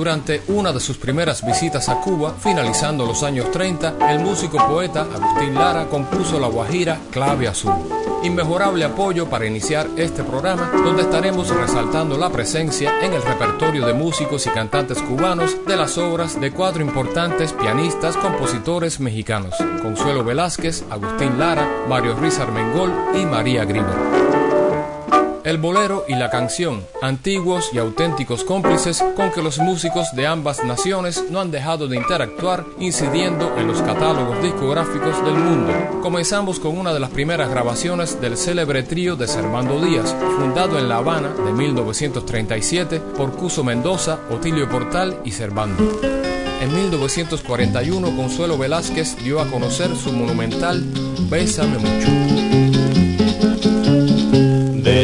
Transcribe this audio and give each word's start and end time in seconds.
Durante 0.00 0.40
una 0.48 0.72
de 0.72 0.80
sus 0.80 0.96
primeras 0.96 1.44
visitas 1.44 1.90
a 1.90 2.00
Cuba, 2.00 2.34
finalizando 2.40 3.04
los 3.04 3.22
años 3.22 3.50
30, 3.50 3.96
el 4.08 4.20
músico 4.20 4.56
poeta 4.66 5.02
Agustín 5.02 5.54
Lara 5.54 5.88
compuso 5.90 6.40
la 6.40 6.46
guajira 6.46 6.98
Clave 7.10 7.48
Azul. 7.48 7.74
Inmejorable 8.22 8.82
apoyo 8.82 9.28
para 9.28 9.44
iniciar 9.44 9.88
este 9.98 10.24
programa, 10.24 10.70
donde 10.72 11.02
estaremos 11.02 11.54
resaltando 11.54 12.16
la 12.16 12.30
presencia 12.30 12.98
en 13.02 13.12
el 13.12 13.20
repertorio 13.20 13.84
de 13.84 13.92
músicos 13.92 14.46
y 14.46 14.48
cantantes 14.48 15.02
cubanos 15.02 15.54
de 15.66 15.76
las 15.76 15.98
obras 15.98 16.40
de 16.40 16.50
cuatro 16.50 16.80
importantes 16.80 17.52
pianistas, 17.52 18.16
compositores 18.16 19.00
mexicanos: 19.00 19.54
Consuelo 19.82 20.24
Velázquez, 20.24 20.82
Agustín 20.88 21.38
Lara, 21.38 21.68
Mario 21.90 22.14
Ruiz 22.14 22.38
Armengol 22.38 22.90
y 23.14 23.26
María 23.26 23.66
Grima. 23.66 24.39
El 25.50 25.58
bolero 25.58 26.04
y 26.06 26.14
la 26.14 26.30
canción, 26.30 26.86
antiguos 27.02 27.70
y 27.72 27.78
auténticos 27.78 28.44
cómplices 28.44 29.02
con 29.16 29.32
que 29.32 29.42
los 29.42 29.58
músicos 29.58 30.14
de 30.14 30.28
ambas 30.28 30.62
naciones 30.62 31.24
no 31.28 31.40
han 31.40 31.50
dejado 31.50 31.88
de 31.88 31.96
interactuar, 31.96 32.64
incidiendo 32.78 33.58
en 33.58 33.66
los 33.66 33.82
catálogos 33.82 34.40
discográficos 34.44 35.24
del 35.24 35.34
mundo. 35.34 35.72
Comenzamos 36.02 36.60
con 36.60 36.78
una 36.78 36.94
de 36.94 37.00
las 37.00 37.10
primeras 37.10 37.50
grabaciones 37.50 38.20
del 38.20 38.36
célebre 38.36 38.84
trío 38.84 39.16
de 39.16 39.26
Servando 39.26 39.84
Díaz, 39.84 40.14
fundado 40.38 40.78
en 40.78 40.88
La 40.88 40.98
Habana 40.98 41.30
de 41.30 41.52
1937 41.52 43.00
por 43.00 43.32
Cuso 43.32 43.64
Mendoza, 43.64 44.20
Otilio 44.30 44.68
Portal 44.68 45.18
y 45.24 45.32
Servando. 45.32 45.82
En 46.60 46.72
1941 46.72 48.16
Consuelo 48.16 48.56
Velázquez 48.56 49.16
dio 49.24 49.40
a 49.40 49.50
conocer 49.50 49.96
su 49.96 50.12
monumental 50.12 50.84
Bésame 51.28 51.76
mucho. 51.78 52.79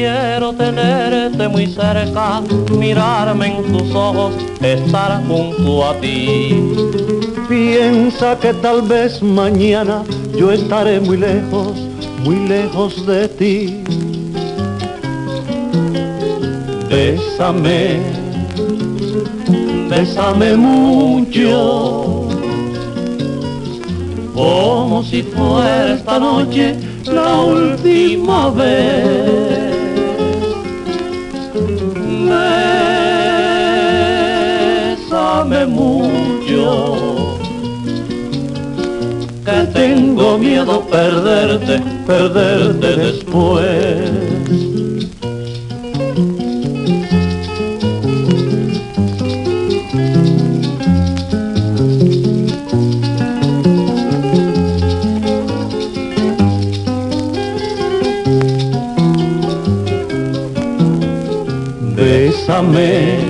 Quiero 0.00 0.54
tenerte 0.54 1.46
muy 1.46 1.66
cerca, 1.66 2.40
mirarme 2.74 3.58
en 3.58 3.70
tus 3.70 3.94
ojos, 3.94 4.32
estar 4.62 5.22
junto 5.26 5.86
a 5.86 5.94
ti. 6.00 6.74
Piensa 7.46 8.38
que 8.38 8.54
tal 8.54 8.80
vez 8.80 9.22
mañana 9.22 10.02
yo 10.38 10.52
estaré 10.52 11.00
muy 11.00 11.18
lejos, 11.18 11.74
muy 12.24 12.48
lejos 12.48 13.04
de 13.06 13.28
ti. 13.28 13.84
Bésame, 16.88 18.00
bésame 19.90 20.56
mucho, 20.56 22.26
como 24.32 25.02
si 25.04 25.22
fuera 25.24 25.92
esta 25.92 26.18
noche 26.18 26.74
la 27.04 27.40
última 27.42 28.48
vez. 28.48 29.49
Bésame 35.40 35.64
mucho, 35.64 37.38
que 39.42 39.66
tengo 39.72 40.36
miedo 40.36 40.82
perderte, 40.82 41.80
perderte 42.06 42.96
después. 42.96 44.10
Bésame, 61.96 63.29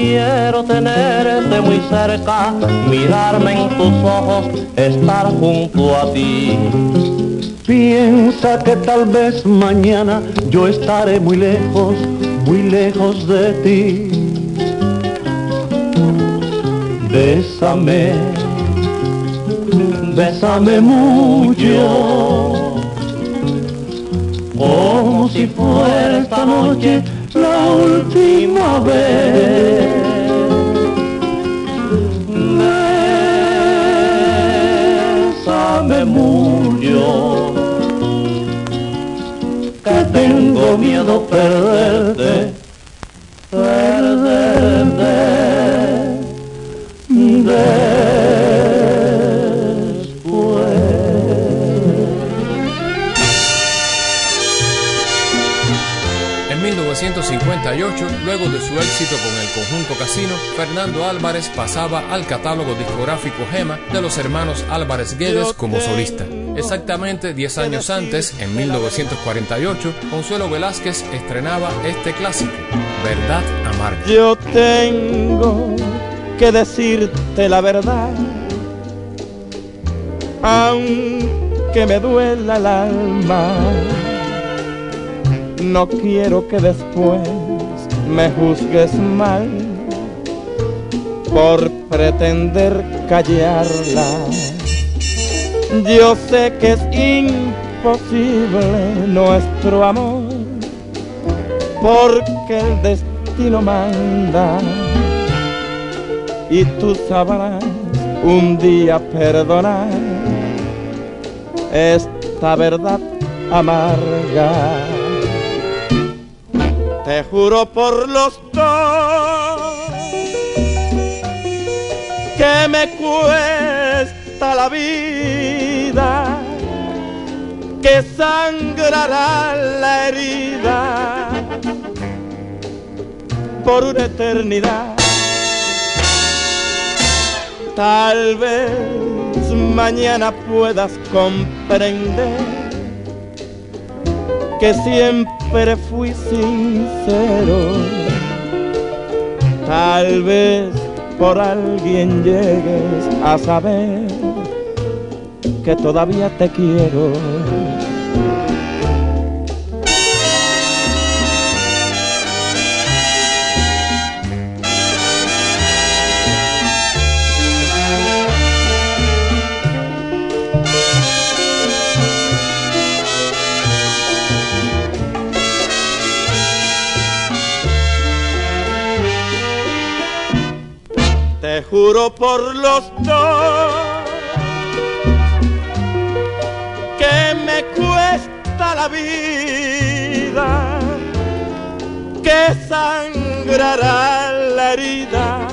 Quiero 0.00 0.64
tenerte 0.64 1.60
muy 1.60 1.78
cerca, 1.90 2.54
mirarme 2.88 3.52
en 3.52 3.68
tus 3.68 3.92
ojos, 4.02 4.46
estar 4.74 5.26
junto 5.26 5.94
a 5.94 6.10
ti. 6.14 6.58
Piensa 7.66 8.58
que 8.60 8.76
tal 8.76 9.04
vez 9.04 9.44
mañana 9.44 10.22
yo 10.48 10.66
estaré 10.68 11.20
muy 11.20 11.36
lejos, 11.36 11.96
muy 12.46 12.62
lejos 12.62 13.28
de 13.28 13.52
ti. 13.62 14.10
Bésame, 17.10 18.12
bésame 20.16 20.80
mucho, 20.80 21.74
como 24.56 25.28
si 25.28 25.46
fuera 25.46 26.18
esta 26.18 26.46
noche 26.46 27.02
la 27.34 27.70
última 27.72 28.80
vez. 28.80 29.88
Bésame 35.34 36.04
mucho, 36.04 37.54
que 39.84 40.04
tengo 40.12 40.78
miedo 40.78 41.26
perderte 41.26 42.59
después. 57.30 57.50
En 57.50 57.66
1950 57.66 57.70
1968, 57.70 58.24
luego 58.24 58.48
de 58.48 58.60
su 58.60 58.74
éxito 58.74 59.16
con 59.22 59.34
el 59.40 59.48
conjunto 59.54 59.94
Casino, 59.98 60.34
Fernando 60.56 61.04
Álvarez 61.04 61.48
pasaba 61.54 62.12
al 62.12 62.26
catálogo 62.26 62.74
discográfico 62.74 63.44
Gema 63.50 63.78
de 63.92 64.02
los 64.02 64.18
hermanos 64.18 64.64
Álvarez 64.70 65.16
Guedes 65.18 65.52
como 65.54 65.80
solista. 65.80 66.24
Exactamente 66.56 67.32
10 67.34 67.58
años 67.58 67.90
antes, 67.90 68.34
en 68.40 68.54
1948, 68.56 69.92
Consuelo 70.10 70.50
Velázquez 70.50 71.04
estrenaba 71.12 71.70
este 71.84 72.12
clásico, 72.12 72.52
Verdad 73.04 73.42
Amarga. 73.66 74.04
Yo 74.06 74.36
tengo 74.36 75.76
que 76.38 76.52
decirte 76.52 77.48
la 77.48 77.60
verdad, 77.60 78.10
aunque 80.42 81.86
me 81.86 82.00
duela 82.00 82.56
el 82.56 82.66
alma 82.66 83.54
no 85.62 85.88
quiero 85.88 86.46
que 86.48 86.58
después 86.58 87.20
me 88.08 88.30
juzgues 88.30 88.94
mal 88.94 89.48
por 91.30 91.70
pretender 91.88 92.84
callarla. 93.08 94.06
Yo 95.84 96.16
sé 96.28 96.52
que 96.60 96.72
es 96.72 96.80
imposible 96.92 99.06
nuestro 99.06 99.84
amor, 99.84 100.24
porque 101.80 102.58
el 102.58 102.82
destino 102.82 103.62
manda 103.62 104.58
y 106.50 106.64
tú 106.64 106.96
sabrás 107.08 107.62
un 108.24 108.58
día 108.58 108.98
perdonar 108.98 109.88
esta 111.72 112.56
verdad 112.56 112.98
amarga. 113.52 114.99
Te 117.10 117.24
juro 117.24 117.66
por 117.66 118.08
los 118.08 118.40
dos 118.52 119.60
que 122.38 122.68
me 122.68 122.88
cuesta 122.90 124.54
la 124.54 124.68
vida, 124.68 126.38
que 127.82 128.04
sangrará 128.16 129.56
la 129.56 130.08
herida 130.08 131.28
por 133.64 133.82
una 133.82 134.04
eternidad. 134.04 134.94
Tal 137.74 138.36
vez 138.36 139.50
mañana 139.74 140.30
puedas 140.46 140.92
comprender 141.10 142.59
que 144.60 144.74
siempre 144.74 145.74
fui 145.74 146.12
sincero. 146.12 147.72
Tal 149.66 150.22
vez 150.22 150.68
por 151.18 151.38
alguien 151.38 152.22
llegues 152.22 153.08
a 153.24 153.38
saber 153.38 154.06
que 155.64 155.74
todavía 155.76 156.28
te 156.36 156.48
quiero. 156.50 157.12
Juro 181.80 182.14
por 182.14 182.54
los 182.56 182.82
dos 182.98 183.72
que 186.98 187.34
me 187.46 187.64
cuesta 187.74 188.74
la 188.74 188.86
vida, 188.88 190.78
que 192.22 192.42
sangrará 192.68 194.30
la 194.56 194.74
herida 194.74 195.48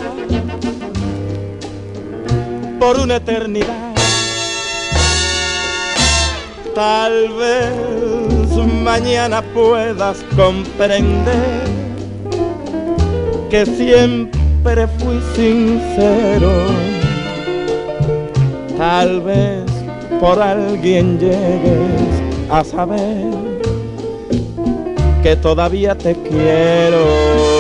por 2.78 3.00
una 3.00 3.16
eternidad. 3.16 3.94
Tal 6.76 7.30
vez 7.40 8.66
mañana 8.84 9.42
puedas 9.54 10.18
comprender 10.36 11.64
que 13.50 13.66
siempre 13.66 14.37
fui 14.76 15.22
sincero. 15.34 16.52
Tal 18.78 19.22
vez 19.22 19.64
por 20.20 20.42
alguien 20.42 21.18
llegues 21.18 22.52
a 22.52 22.64
saber 22.64 23.32
que 25.24 25.36
todavía 25.38 25.98
te 25.98 26.16
quiero. 26.16 27.57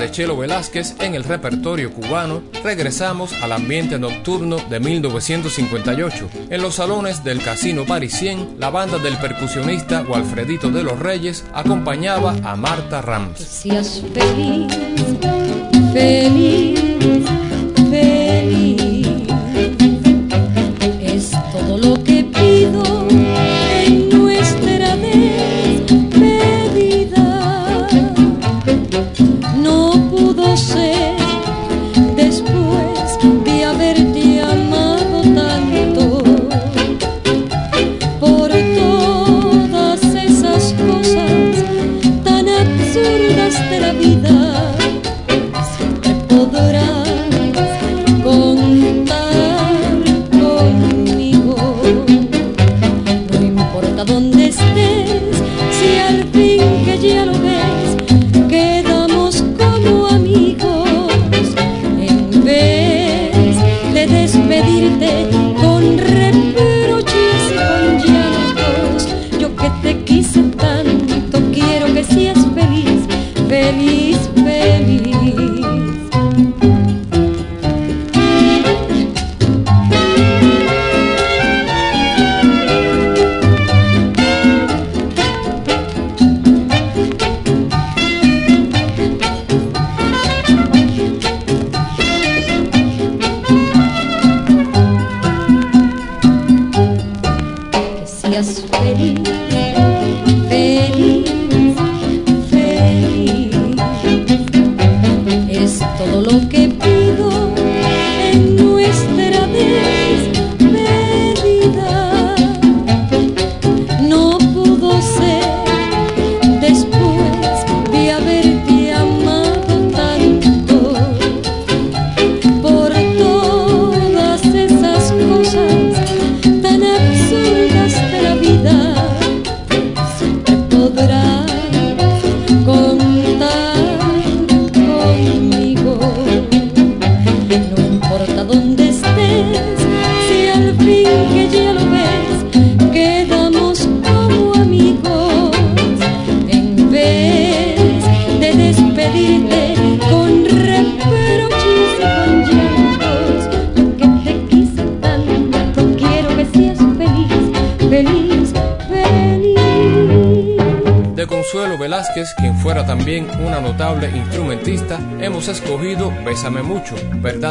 De 0.00 0.10
Chelo 0.10 0.36
Velázquez 0.36 0.96
en 1.00 1.14
el 1.14 1.24
repertorio 1.24 1.92
cubano, 1.92 2.42
regresamos 2.64 3.34
al 3.42 3.52
ambiente 3.52 3.98
nocturno 3.98 4.56
de 4.70 4.80
1958. 4.80 6.28
En 6.48 6.62
los 6.62 6.76
salones 6.76 7.22
del 7.22 7.42
Casino 7.42 7.84
Parisien, 7.84 8.56
la 8.58 8.70
banda 8.70 8.98
del 8.98 9.16
percusionista 9.18 10.02
Walfredito 10.02 10.70
de 10.70 10.82
los 10.82 10.98
Reyes 10.98 11.44
acompañaba 11.52 12.34
a 12.42 12.56
Marta 12.56 13.02
Rams. 13.02 13.40
feliz. 15.92 17.49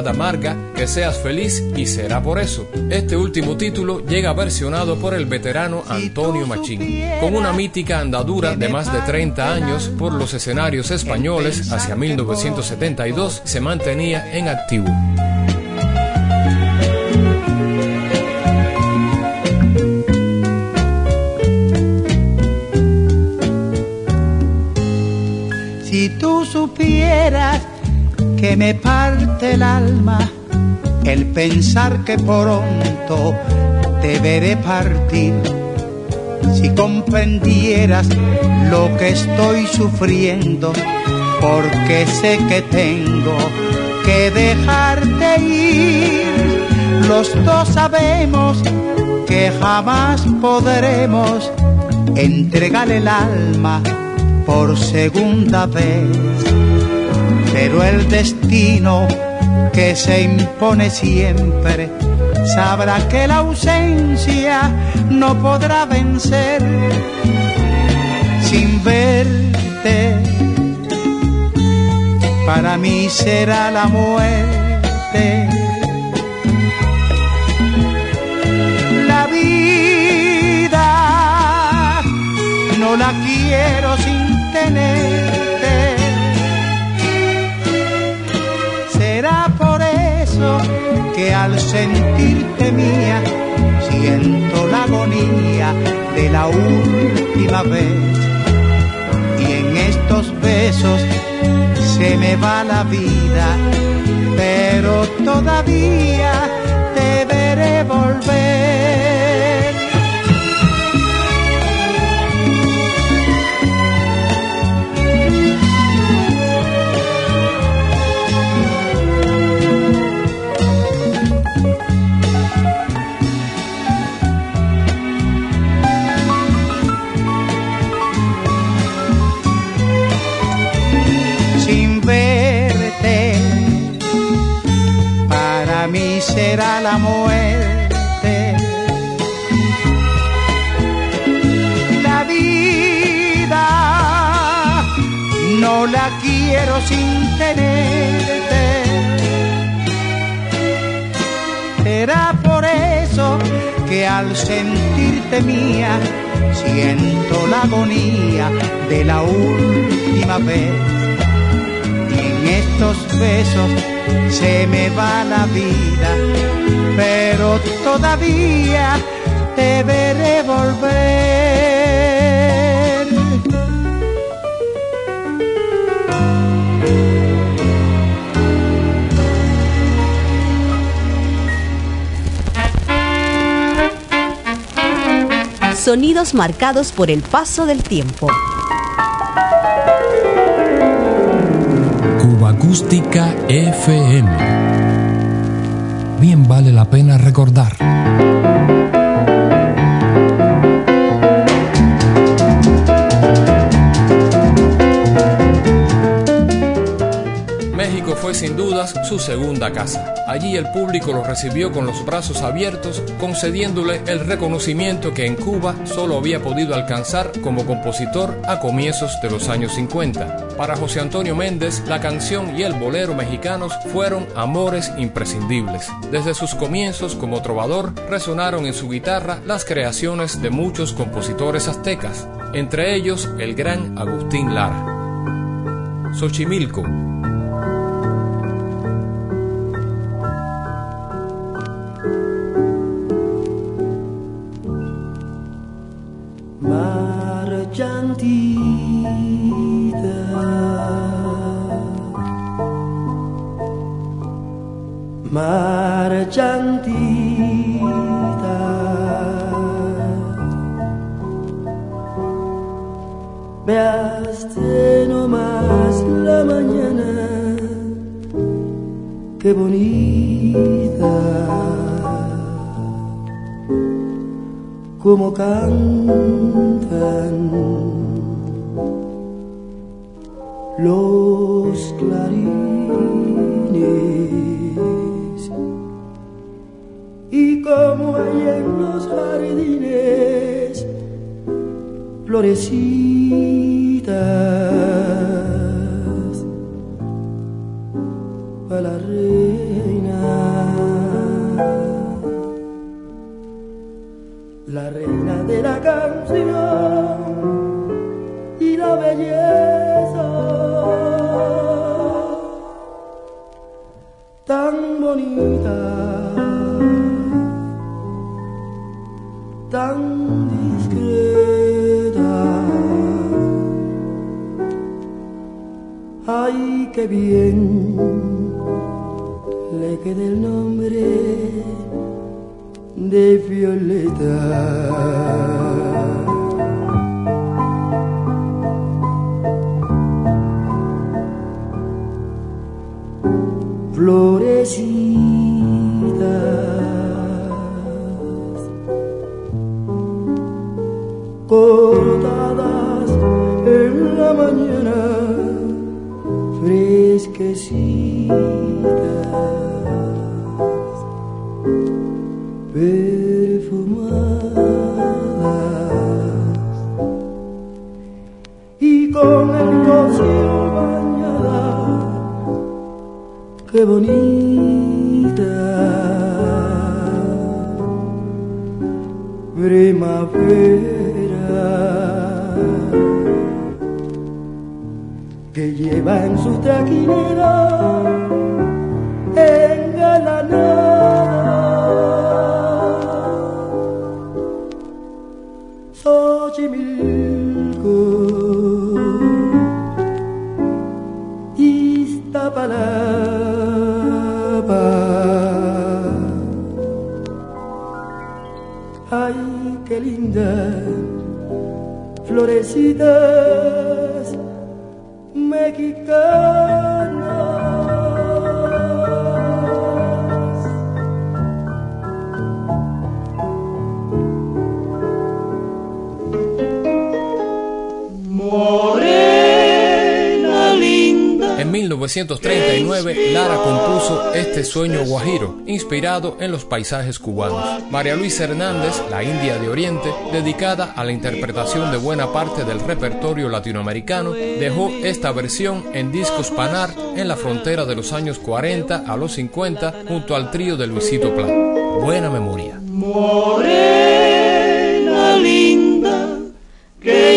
Verdad 0.10 0.26
amarga, 0.26 0.58
que 0.76 0.88
seas 0.88 1.20
feliz 1.20 1.64
y 1.76 1.86
será 1.86 2.22
por 2.22 2.40
eso. 2.40 2.68
Este 2.90 3.16
último 3.16 3.56
título 3.58 4.04
llega 4.06 4.34
versionado 4.34 4.98
por 4.98 5.14
el 5.14 5.28
veterano 5.28 5.84
Antonio 5.88 6.48
Machín, 6.48 7.04
con 7.22 7.36
una 7.36 7.54
mítica 7.54 8.00
andadura 8.00 8.56
de 8.56 8.70
más 8.70 8.92
de 8.92 9.02
30 9.02 9.54
años 9.54 9.92
por 10.00 10.14
los 10.14 10.34
escenarios 10.34 10.90
españoles 10.90 11.72
hacia 11.72 11.96
1972 11.96 13.42
se 13.44 13.62
mantenía 13.62 14.36
en 14.36 14.48
activo. 14.48 14.88
Si 25.84 26.10
tú 26.18 26.46
supieras 26.46 27.62
que 28.40 28.56
me 28.56 28.74
parte 28.74 29.54
el 29.54 29.64
alma 29.64 30.20
el 31.04 31.26
pensar 31.26 32.06
que 32.06 32.18
pronto 32.18 33.36
te 34.02 34.20
veré 34.20 34.56
partir, 34.56 35.34
si 36.54 36.70
comprendieras 36.70 38.08
lo 38.70 38.96
que 38.98 39.10
estoy 39.10 39.66
sufriendo, 39.68 40.72
porque 41.42 42.06
sé 42.06 42.40
que 42.48 42.62
tengo 42.62 43.38
que 44.06 44.32
dejarte 44.32 45.42
ir, 45.42 47.08
los 47.08 47.34
dos 47.44 47.68
sabemos 47.70 48.62
que 49.28 49.52
jamás 49.60 50.22
podremos 50.40 51.52
entregar 52.16 52.90
el 52.90 53.08
alma 53.08 53.82
por 54.46 54.78
segunda 54.78 55.66
vez. 55.66 56.79
Pero 57.54 57.84
el 57.84 58.08
destino 58.10 59.08
que 59.74 59.96
se 59.96 60.22
impone 60.24 60.90
siempre 60.90 61.90
sabrá 62.56 63.08
que 63.08 63.28
la 63.28 63.38
ausencia 63.38 64.72
no 65.10 65.38
podrá 65.40 65.86
vencer 65.86 66.62
sin 68.44 68.84
verte. 68.84 70.18
Para 72.46 72.78
mí 72.78 73.08
será 73.10 73.72
la 73.72 73.86
muerte. 73.86 75.50
La 79.08 79.28
vida 79.28 80.88
no 82.80 82.96
la 82.96 83.12
quiero 83.26 83.98
sin 83.98 84.52
tenerte. 84.52 85.49
Que 91.16 91.34
al 91.34 91.60
sentirte 91.60 92.72
mía 92.72 93.22
siento 93.90 94.68
la 94.68 94.84
agonía 94.84 95.74
de 96.16 96.30
la 96.30 96.48
última 96.48 97.64
vez. 97.64 98.18
Y 99.40 99.52
en 99.52 99.78
estos 99.78 100.34
besos 100.42 101.02
se 101.98 102.18
me 102.18 102.36
va 102.38 102.64
la 102.64 102.84
vida, 102.84 103.48
pero 104.38 105.06
todavía 105.26 106.32
te 106.96 107.26
veré 107.26 107.84
volver. 107.84 108.59
Para 135.80 135.92
mí 135.92 136.20
será 136.20 136.82
la 136.82 136.98
muerte. 136.98 138.58
La 142.04 142.26
vida 142.26 143.66
no 145.62 145.88
la 145.88 146.10
quiero 146.22 146.82
sin 146.82 147.38
tenerte. 147.38 148.66
Será 151.82 152.36
por 152.44 152.66
eso 152.66 153.40
que 153.88 154.06
al 154.06 154.36
sentirte 154.36 155.40
mía 155.44 155.98
siento 156.62 157.48
la 157.48 157.62
agonía 157.62 158.52
de 158.90 159.06
la 159.06 159.22
última 159.22 160.40
vez 160.40 160.99
estos 162.80 163.20
besos 163.20 163.70
se 164.30 164.66
me 164.68 164.90
va 164.92 165.26
la 165.26 165.46
vida, 165.48 166.16
pero 166.96 167.60
todavía 167.84 168.98
te 169.58 169.84
veré 169.84 170.44
volver. 170.44 171.60
Sonidos 185.76 186.34
marcados 186.34 186.94
por 186.94 187.12
el 187.12 187.22
paso 187.24 187.66
del 187.66 187.84
tiempo. 187.84 188.30
Acústica 192.70 193.36
FM. 193.48 194.30
Bien 196.22 196.48
vale 196.48 196.72
la 196.72 196.86
pena 196.86 197.18
recordar. 197.18 197.76
México 207.76 208.16
fue 208.16 208.36
sin 208.36 208.56
dudas 208.56 208.94
su 209.04 209.18
segunda 209.18 209.72
casa. 209.72 210.14
Allí 210.28 210.56
el 210.56 210.70
público 210.70 211.12
lo 211.12 211.24
recibió 211.24 211.72
con 211.72 211.88
los 211.88 212.06
brazos 212.06 212.44
abiertos, 212.44 213.02
concediéndole 213.20 214.04
el 214.06 214.20
reconocimiento 214.20 215.12
que 215.12 215.26
en 215.26 215.36
Cuba 215.38 215.74
solo 215.86 216.20
había 216.20 216.40
podido 216.44 216.76
alcanzar 216.76 217.32
como 217.42 217.66
compositor 217.66 218.40
a 218.48 218.60
comienzos 218.60 219.20
de 219.24 219.32
los 219.32 219.50
años 219.50 219.74
50. 219.74 220.49
Para 220.60 220.76
José 220.76 221.00
Antonio 221.00 221.38
Méndez, 221.38 221.86
la 221.88 222.02
canción 222.02 222.60
y 222.60 222.64
el 222.64 222.74
bolero 222.74 223.16
mexicanos 223.16 223.72
fueron 223.94 224.28
amores 224.36 224.92
imprescindibles. 224.98 225.88
Desde 226.12 226.34
sus 226.34 226.54
comienzos 226.54 227.16
como 227.16 227.42
trovador 227.42 227.94
resonaron 228.10 228.66
en 228.66 228.74
su 228.74 228.90
guitarra 228.90 229.40
las 229.46 229.64
creaciones 229.64 230.42
de 230.42 230.50
muchos 230.50 230.92
compositores 230.92 231.70
aztecas, 231.70 232.28
entre 232.54 232.94
ellos 232.94 233.30
el 233.40 233.56
gran 233.56 233.98
Agustín 233.98 234.54
Lara. 234.54 236.12
Xochimilco, 236.20 236.84
Veaste 263.70 265.06
nomás 265.08 265.96
la 266.26 266.44
mañana, 266.44 267.12
qué 269.40 269.54
bonita, 269.54 271.14
como 275.04 275.32
cantan 275.32 275.90
los 280.80 281.94
clarines 282.00 282.50
en 288.58 288.82
los 288.82 289.08
jardines 289.08 290.86
florecitas 292.26 292.86
para 298.68 298.82
la 298.82 298.98
reina, 298.98 300.20
la 304.68 304.90
reina 304.90 305.44
de 305.44 305.62
la 305.62 305.80
canción 305.80 307.18
y 308.60 308.78
la 308.78 308.96
belleza 308.96 309.69
qué 326.94 327.08
bien 327.08 327.96
le 329.80 330.00
queda 330.00 330.24
el 330.24 330.42
nombre 330.42 331.06
de 332.96 333.38
Violeta. 333.50 334.36
florecitas 343.94 345.40
cortadas 351.48 351.79
fresquecitas 357.50 357.90
perfumadas 362.74 363.90
y 368.80 369.12
con 369.12 369.50
el 369.56 369.86
rocío 369.86 370.74
bañada 370.76 371.62
qué 373.72 373.84
bonita 373.84 375.44
primavera 379.56 380.99
lleva 385.90 386.26
en 386.26 386.38
su 386.38 386.58
traquinera 386.60 387.54
engalanada 389.36 390.70
Xochimilco 396.02 397.98
Iztapalapa. 401.58 402.90
Ay, 409.12 409.80
qué 409.88 410.00
linda 410.00 410.50
florecitas 415.80 416.00
mexicanas 416.10 416.59
1939, 432.10 433.32
Lara 433.34 433.58
compuso 433.58 434.34
Este 434.34 434.64
sueño 434.64 435.06
guajiro, 435.06 435.60
inspirado 435.68 436.38
en 436.40 436.52
los 436.52 436.66
paisajes 436.66 437.20
cubanos. 437.20 437.84
María 437.92 438.16
Luisa 438.16 438.46
Hernández, 438.46 439.00
la 439.12 439.24
India 439.24 439.60
de 439.60 439.70
Oriente, 439.70 440.12
dedicada 440.32 440.94
a 440.96 441.04
la 441.04 441.12
interpretación 441.12 441.92
de 441.92 441.98
buena 441.98 442.34
parte 442.34 442.64
del 442.64 442.80
repertorio 442.80 443.48
latinoamericano, 443.48 444.32
dejó 444.32 444.90
esta 445.04 445.32
versión 445.32 445.86
en 445.94 446.12
discos 446.12 446.50
Panar 446.50 446.90
en 447.16 447.28
la 447.28 447.36
frontera 447.36 447.86
de 447.86 447.96
los 447.96 448.12
años 448.12 448.40
40 448.40 449.04
a 449.08 449.16
los 449.16 449.34
50 449.34 450.06
junto 450.08 450.36
al 450.36 450.50
trío 450.50 450.78
de 450.78 450.88
Luisito 450.88 451.36
Plan. 451.36 452.02
Buena 452.02 452.32
memoria. 452.32 452.82
Morena 452.82 454.18
linda 455.38 456.40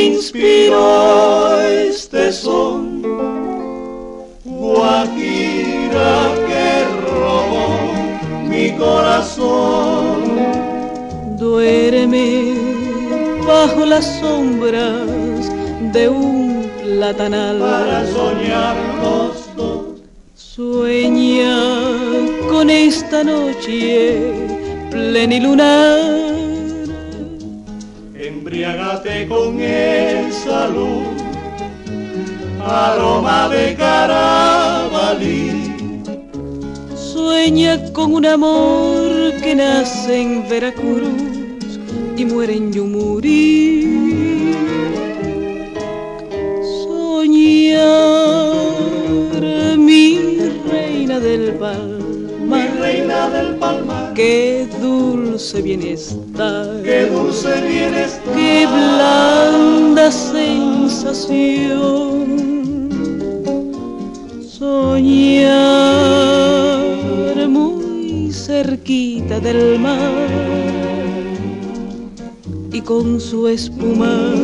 inspiró 0.00 1.60
este. 1.60 2.32
Corazón. 8.82 10.22
Duerme 11.38 12.54
bajo 13.46 13.84
las 13.86 14.04
sombras 14.20 15.42
de 15.92 16.08
un 16.08 16.70
platanal. 16.82 17.58
Para 17.58 18.06
soñar 18.06 18.76
los 19.02 19.56
dos. 19.56 19.82
Sueña 20.34 21.58
con 22.50 22.70
esta 22.70 23.24
noche 23.24 24.32
plenilunar. 24.90 26.22
Embriágate 28.14 29.26
con 29.26 29.60
esa 29.60 30.68
luz, 30.68 31.08
aroma 32.60 33.48
de 33.48 33.74
carabalí. 33.74 35.61
Sueña 37.32 37.80
con 37.94 38.12
un 38.12 38.26
amor 38.26 39.10
que 39.42 39.54
nace 39.54 40.20
en 40.20 40.46
Veracruz 40.50 41.78
y 42.14 42.26
muere 42.26 42.56
en 42.56 42.70
Yumurí. 42.74 44.52
Soñar, 46.84 47.72
mi 49.78 50.38
reina 50.70 51.18
del 51.20 51.52
Mi 51.52 51.58
palmar, 51.58 52.78
reina 52.78 53.30
del 53.30 53.54
palmar, 53.56 54.12
qué 54.12 54.68
dulce 54.82 55.62
bienestar, 55.62 56.82
qué 56.84 57.06
dulce 57.06 57.62
bienestar. 57.62 58.34
qué 58.34 58.66
blanda 58.66 60.10
sensación. 60.12 61.32
Soñar 64.58 66.21
cerquita 68.46 69.38
del 69.38 69.78
mar 69.78 70.10
y 72.72 72.80
con 72.80 73.20
su 73.20 73.46
espuma 73.46 74.34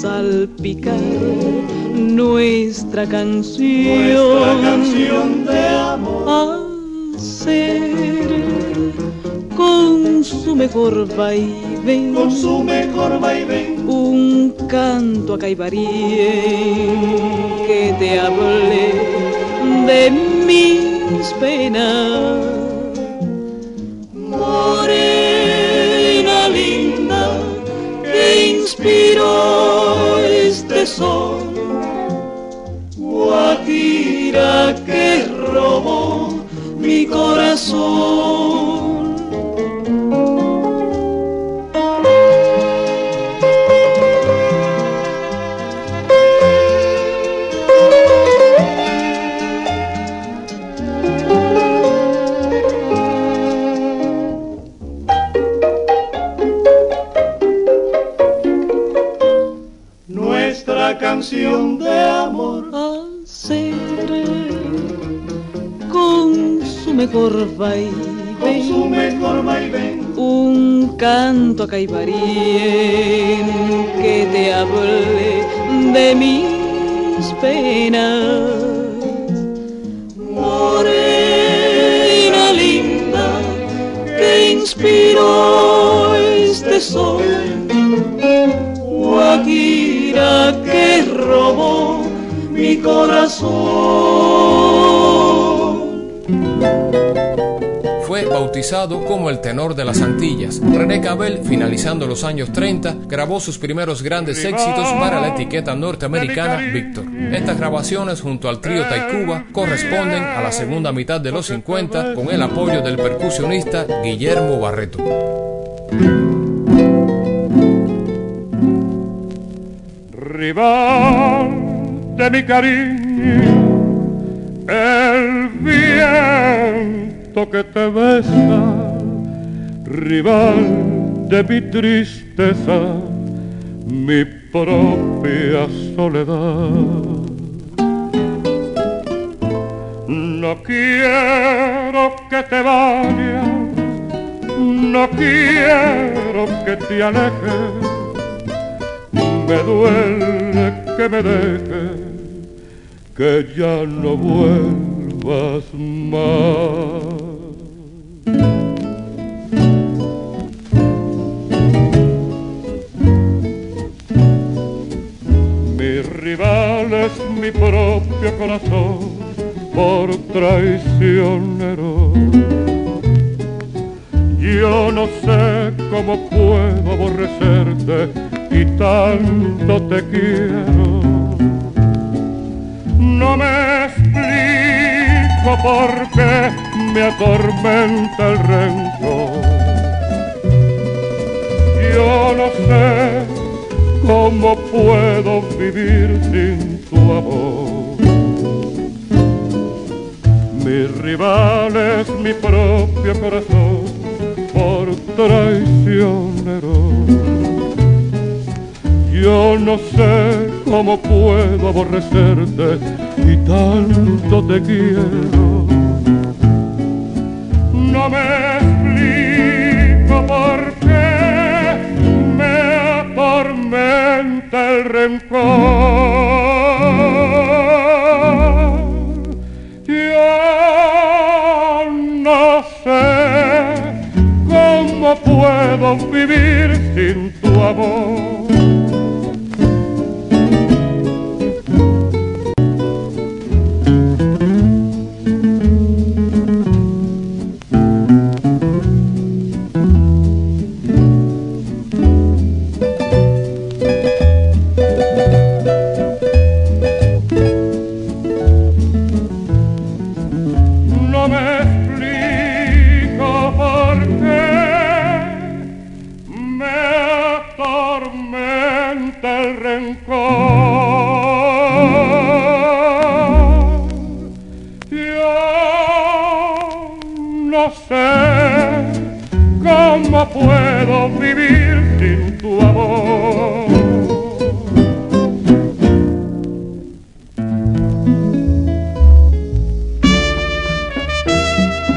salpicar 0.00 0.98
nuestra 1.94 3.06
canción. 3.06 4.14
Nuestra 4.14 4.60
canción 4.62 5.44
de 5.44 5.68
amor, 5.68 7.16
hacer 7.16 7.82
con 9.54 10.24
su 10.24 10.56
mejor 10.56 11.06
vaivén 11.14 12.14
con 12.14 12.30
su 12.30 12.62
mejor 12.64 13.20
vaivén. 13.20 13.86
un 13.86 14.54
canto 14.68 15.34
a 15.34 15.38
caibarien 15.38 15.84
que 17.66 17.94
te 17.98 18.20
hable 18.20 18.94
de 19.86 20.10
mis 20.46 21.32
penas. 21.34 22.57
Que 28.78 29.12
inspiró 29.12 30.18
este 30.18 30.86
sol, 30.86 31.54
Guajira 32.96 34.74
que 34.86 35.24
robó 35.52 36.44
mi 36.78 37.06
corazón. 37.06 38.27
Caibarín 71.68 72.16
que 74.00 74.26
te 74.32 74.52
hable 74.52 75.44
de 75.92 76.14
mis 76.14 77.32
penas. 77.40 78.57
El 99.30 99.40
tenor 99.40 99.74
de 99.74 99.84
las 99.84 100.00
Antillas. 100.00 100.60
René 100.60 101.00
Cabel, 101.00 101.40
finalizando 101.44 102.06
los 102.06 102.24
años 102.24 102.52
30, 102.52 102.96
grabó 103.06 103.40
sus 103.40 103.58
primeros 103.58 104.02
grandes 104.02 104.44
éxitos 104.44 104.88
para 104.98 105.20
la 105.20 105.28
etiqueta 105.28 105.74
norteamericana 105.74 106.58
Victor. 106.72 107.04
Estas 107.32 107.58
grabaciones 107.58 108.20
junto 108.20 108.48
al 108.48 108.60
trío 108.60 108.84
Taikuba 108.84 109.44
corresponden 109.52 110.22
a 110.22 110.42
la 110.42 110.52
segunda 110.52 110.92
mitad 110.92 111.20
de 111.20 111.32
los 111.32 111.46
50 111.46 112.14
con 112.14 112.30
el 112.30 112.42
apoyo 112.42 112.80
del 112.82 112.96
percusionista 112.96 113.86
Guillermo 114.02 114.60
Barreto. 114.60 114.98
Rival 120.12 121.68
de 122.16 122.30
mi 122.30 122.42
cariño, 122.44 123.78
el 124.68 125.48
viento 125.60 127.50
que 127.50 127.64
te 127.64 127.88
besa, 127.88 128.77
rival 130.00 131.28
de 131.28 131.42
mi 131.44 131.60
tristeza, 131.60 132.78
mi 133.86 134.24
propia 134.24 135.66
soledad. 135.94 136.70
No 140.08 140.62
quiero 140.62 142.14
que 142.30 142.42
te 142.44 142.62
vayas, 142.62 143.48
no 144.58 145.10
quiero 145.10 146.46
que 146.64 146.76
te 146.76 147.02
alejes, 147.02 147.74
me 149.12 149.56
duele 149.62 150.74
que 150.96 151.08
me 151.08 151.22
dejes, 151.22 152.00
que 153.16 153.46
ya 153.56 153.84
no 153.84 154.16
vuelvas 154.16 155.64
más. 155.74 157.17
Rencor. 269.58 270.18
Yo 274.90 275.34
no 277.44 277.72
sé 277.88 278.08
cómo 279.62 280.28
puedo 280.30 281.08
vivir 281.18 281.96
sin 281.98 282.38
tu 282.38 282.60
amor. 282.60 283.68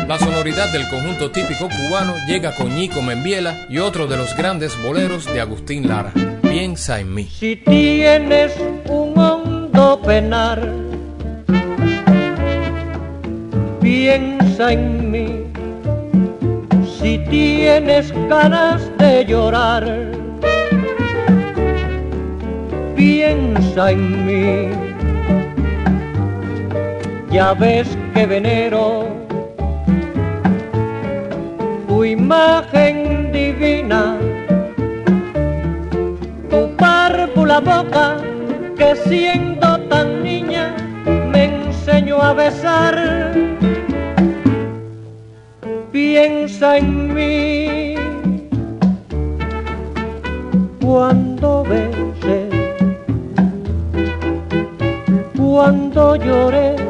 La 0.07 0.17
sonoridad 0.19 0.71
del 0.73 0.89
conjunto 0.89 1.31
típico 1.31 1.69
cubano 1.69 2.15
llega 2.27 2.53
con 2.55 2.75
Ñico 2.75 3.01
Membiela 3.01 3.65
y 3.69 3.77
otro 3.77 4.07
de 4.07 4.17
los 4.17 4.35
grandes 4.35 4.73
boleros 4.83 5.25
de 5.25 5.39
Agustín 5.39 5.87
Lara, 5.87 6.11
Piensa 6.51 6.99
en 6.99 7.13
mí. 7.13 7.23
Si 7.23 7.55
tienes 7.55 8.53
un 8.89 9.17
hondo 9.17 10.01
penar, 10.01 10.59
piensa 13.79 14.73
en 14.73 15.09
mí. 15.09 15.27
Si 16.99 17.19
tienes 17.29 18.11
ganas 18.27 18.81
de 18.97 19.25
llorar, 19.25 20.11
piensa 22.97 23.91
en 23.91 24.25
mí. 24.25 24.75
Ya 27.31 27.53
ves 27.53 27.87
que 28.13 28.25
venero 28.25 29.07
tu 31.87 32.03
imagen 32.03 33.31
divina, 33.31 34.17
párvula 37.51 37.59
boca 37.59 38.17
que 38.77 38.95
siendo 38.95 39.77
tan 39.89 40.23
niña 40.23 40.73
me 41.31 41.45
enseñó 41.45 42.21
a 42.21 42.33
besar. 42.33 42.95
Piensa 45.91 46.77
en 46.77 47.13
mí 47.13 47.95
cuando 50.81 51.63
beses, 51.63 52.53
cuando 55.37 56.15
llores, 56.15 56.81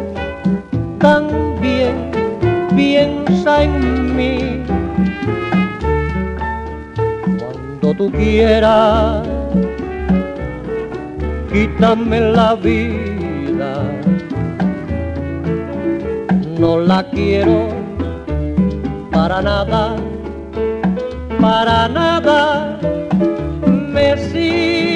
también 1.00 2.12
piensa 2.76 3.64
en 3.64 4.16
mí 4.16 4.64
cuando 7.40 7.94
tú 7.96 8.12
quieras 8.12 9.31
quítame 11.52 12.20
la 12.20 12.56
vida. 12.56 13.74
No 16.60 16.80
la 16.80 17.04
quiero 17.10 17.70
para 19.12 19.42
nada, 19.42 19.96
para 21.40 21.88
nada 21.88 22.80
me 23.68 24.18
sirve 24.18 24.91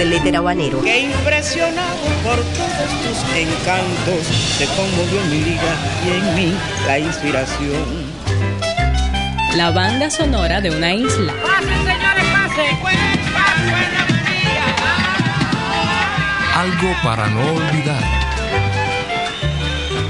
éter 0.00 0.36
habanero. 0.36 0.80
Qué 0.82 1.00
impresionado 1.00 2.04
por 2.22 2.36
todos 2.36 2.90
tus 3.02 3.36
encantos, 3.36 4.58
te 4.58 4.66
conmovió 4.66 5.20
mi 5.30 5.40
liga 5.40 5.76
y 6.04 6.10
en 6.10 6.34
mí 6.34 6.54
la 6.86 6.98
inspiración. 6.98 8.14
La 9.56 9.70
banda 9.70 10.10
sonora 10.10 10.60
de 10.60 10.70
una 10.70 10.94
isla. 10.94 11.32
¡Pasen, 11.42 11.68
señores, 11.68 12.24
pasen! 12.32 12.76
Algo 16.56 16.94
para 17.02 17.28
no 17.28 17.54
olvidar. 17.54 18.02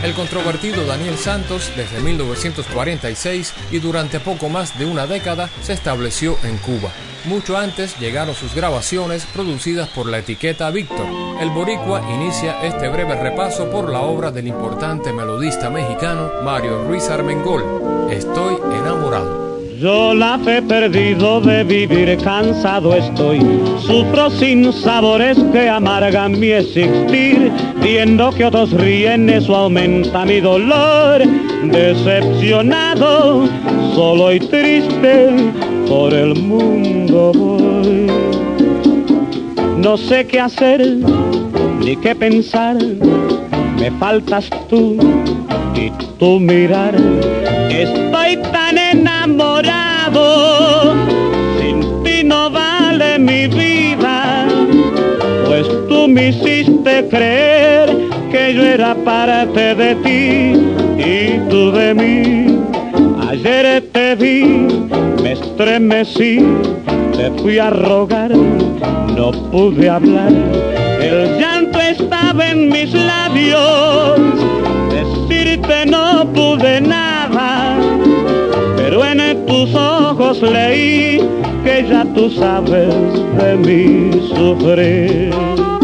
El 0.02 0.12
controvertido 0.12 0.84
Daniel 0.84 1.16
Santos, 1.16 1.72
desde 1.76 1.98
1946 2.00 3.54
y 3.70 3.78
durante 3.78 4.20
poco 4.20 4.50
más 4.50 4.78
de 4.78 4.84
una 4.84 5.06
década, 5.06 5.48
se 5.62 5.72
estableció 5.72 6.38
en 6.42 6.58
Cuba. 6.58 6.90
Mucho 7.26 7.56
antes 7.56 7.98
llegaron 7.98 8.34
sus 8.34 8.54
grabaciones 8.54 9.24
producidas 9.32 9.88
por 9.88 10.06
la 10.06 10.18
etiqueta 10.18 10.70
Víctor. 10.70 11.06
El 11.40 11.48
boricua 11.50 12.02
inicia 12.12 12.62
este 12.62 12.88
breve 12.88 13.14
repaso 13.14 13.70
por 13.70 13.90
la 13.90 14.02
obra 14.02 14.30
del 14.30 14.46
importante 14.46 15.10
melodista 15.10 15.70
mexicano 15.70 16.30
Mario 16.42 16.84
Ruiz 16.84 17.08
Armengol, 17.08 17.64
Estoy 18.10 18.56
enamorado. 18.78 19.44
Yo 19.78 20.14
la 20.14 20.38
fe 20.38 20.62
perdido 20.62 21.40
de 21.40 21.64
vivir, 21.64 22.16
cansado 22.22 22.94
estoy. 22.94 23.40
Sufro 23.80 24.30
sin 24.30 24.72
sabores 24.72 25.36
que 25.52 25.68
amargan 25.68 26.38
mi 26.38 26.52
existir. 26.52 27.50
Viendo 27.82 28.30
que 28.30 28.44
otros 28.44 28.70
ríen, 28.70 29.28
eso 29.30 29.56
aumenta 29.56 30.24
mi 30.24 30.40
dolor. 30.40 31.22
Decepcionado, 31.64 33.48
solo 33.94 34.32
y 34.32 34.40
triste, 34.40 35.52
por 35.88 36.12
el 36.12 36.34
mundo 36.34 37.32
voy. 37.34 38.06
No 39.78 39.96
sé 39.96 40.26
qué 40.26 40.40
hacer, 40.40 40.80
ni 41.80 41.96
qué 41.96 42.14
pensar. 42.14 42.76
Me 43.78 43.90
faltas 43.98 44.48
tú 44.68 44.96
y 45.74 45.90
tu 46.18 46.40
mirar. 46.40 46.94
Estoy 47.70 48.36
tan 48.52 48.78
enamorado, 48.78 50.24
sin 51.58 51.80
ti 52.04 52.24
no 52.24 52.50
vale 52.50 53.18
mi 53.18 53.46
vida, 53.48 54.46
pues 55.46 55.66
tú 55.88 56.08
me 56.08 56.28
hiciste 56.28 57.08
creer 57.08 57.94
que 58.30 58.54
yo 58.54 58.62
era 58.62 58.94
parte 58.94 59.74
de 59.74 59.94
ti 59.96 60.54
y 60.98 61.38
tú 61.50 61.72
de 61.72 61.94
mí. 61.94 62.58
Ayer 63.28 63.82
te 63.92 64.14
vi, 64.14 64.68
estremecí, 65.54 66.40
te 67.16 67.30
fui 67.40 67.58
a 67.60 67.70
rogar, 67.70 68.32
no 68.34 69.30
pude 69.52 69.88
hablar, 69.88 70.32
el 71.00 71.38
llanto 71.38 71.78
estaba 71.78 72.50
en 72.50 72.70
mis 72.70 72.92
labios 72.92 74.18
decirte 74.90 75.86
no 75.86 76.26
pude 76.32 76.80
nada, 76.80 77.76
pero 78.76 79.04
en 79.04 79.46
tus 79.46 79.72
ojos 79.76 80.42
leí 80.42 81.20
que 81.62 81.86
ya 81.88 82.04
tú 82.14 82.28
sabes 82.30 82.92
de 83.38 83.56
mí 83.56 84.10
sufrir. 84.34 85.83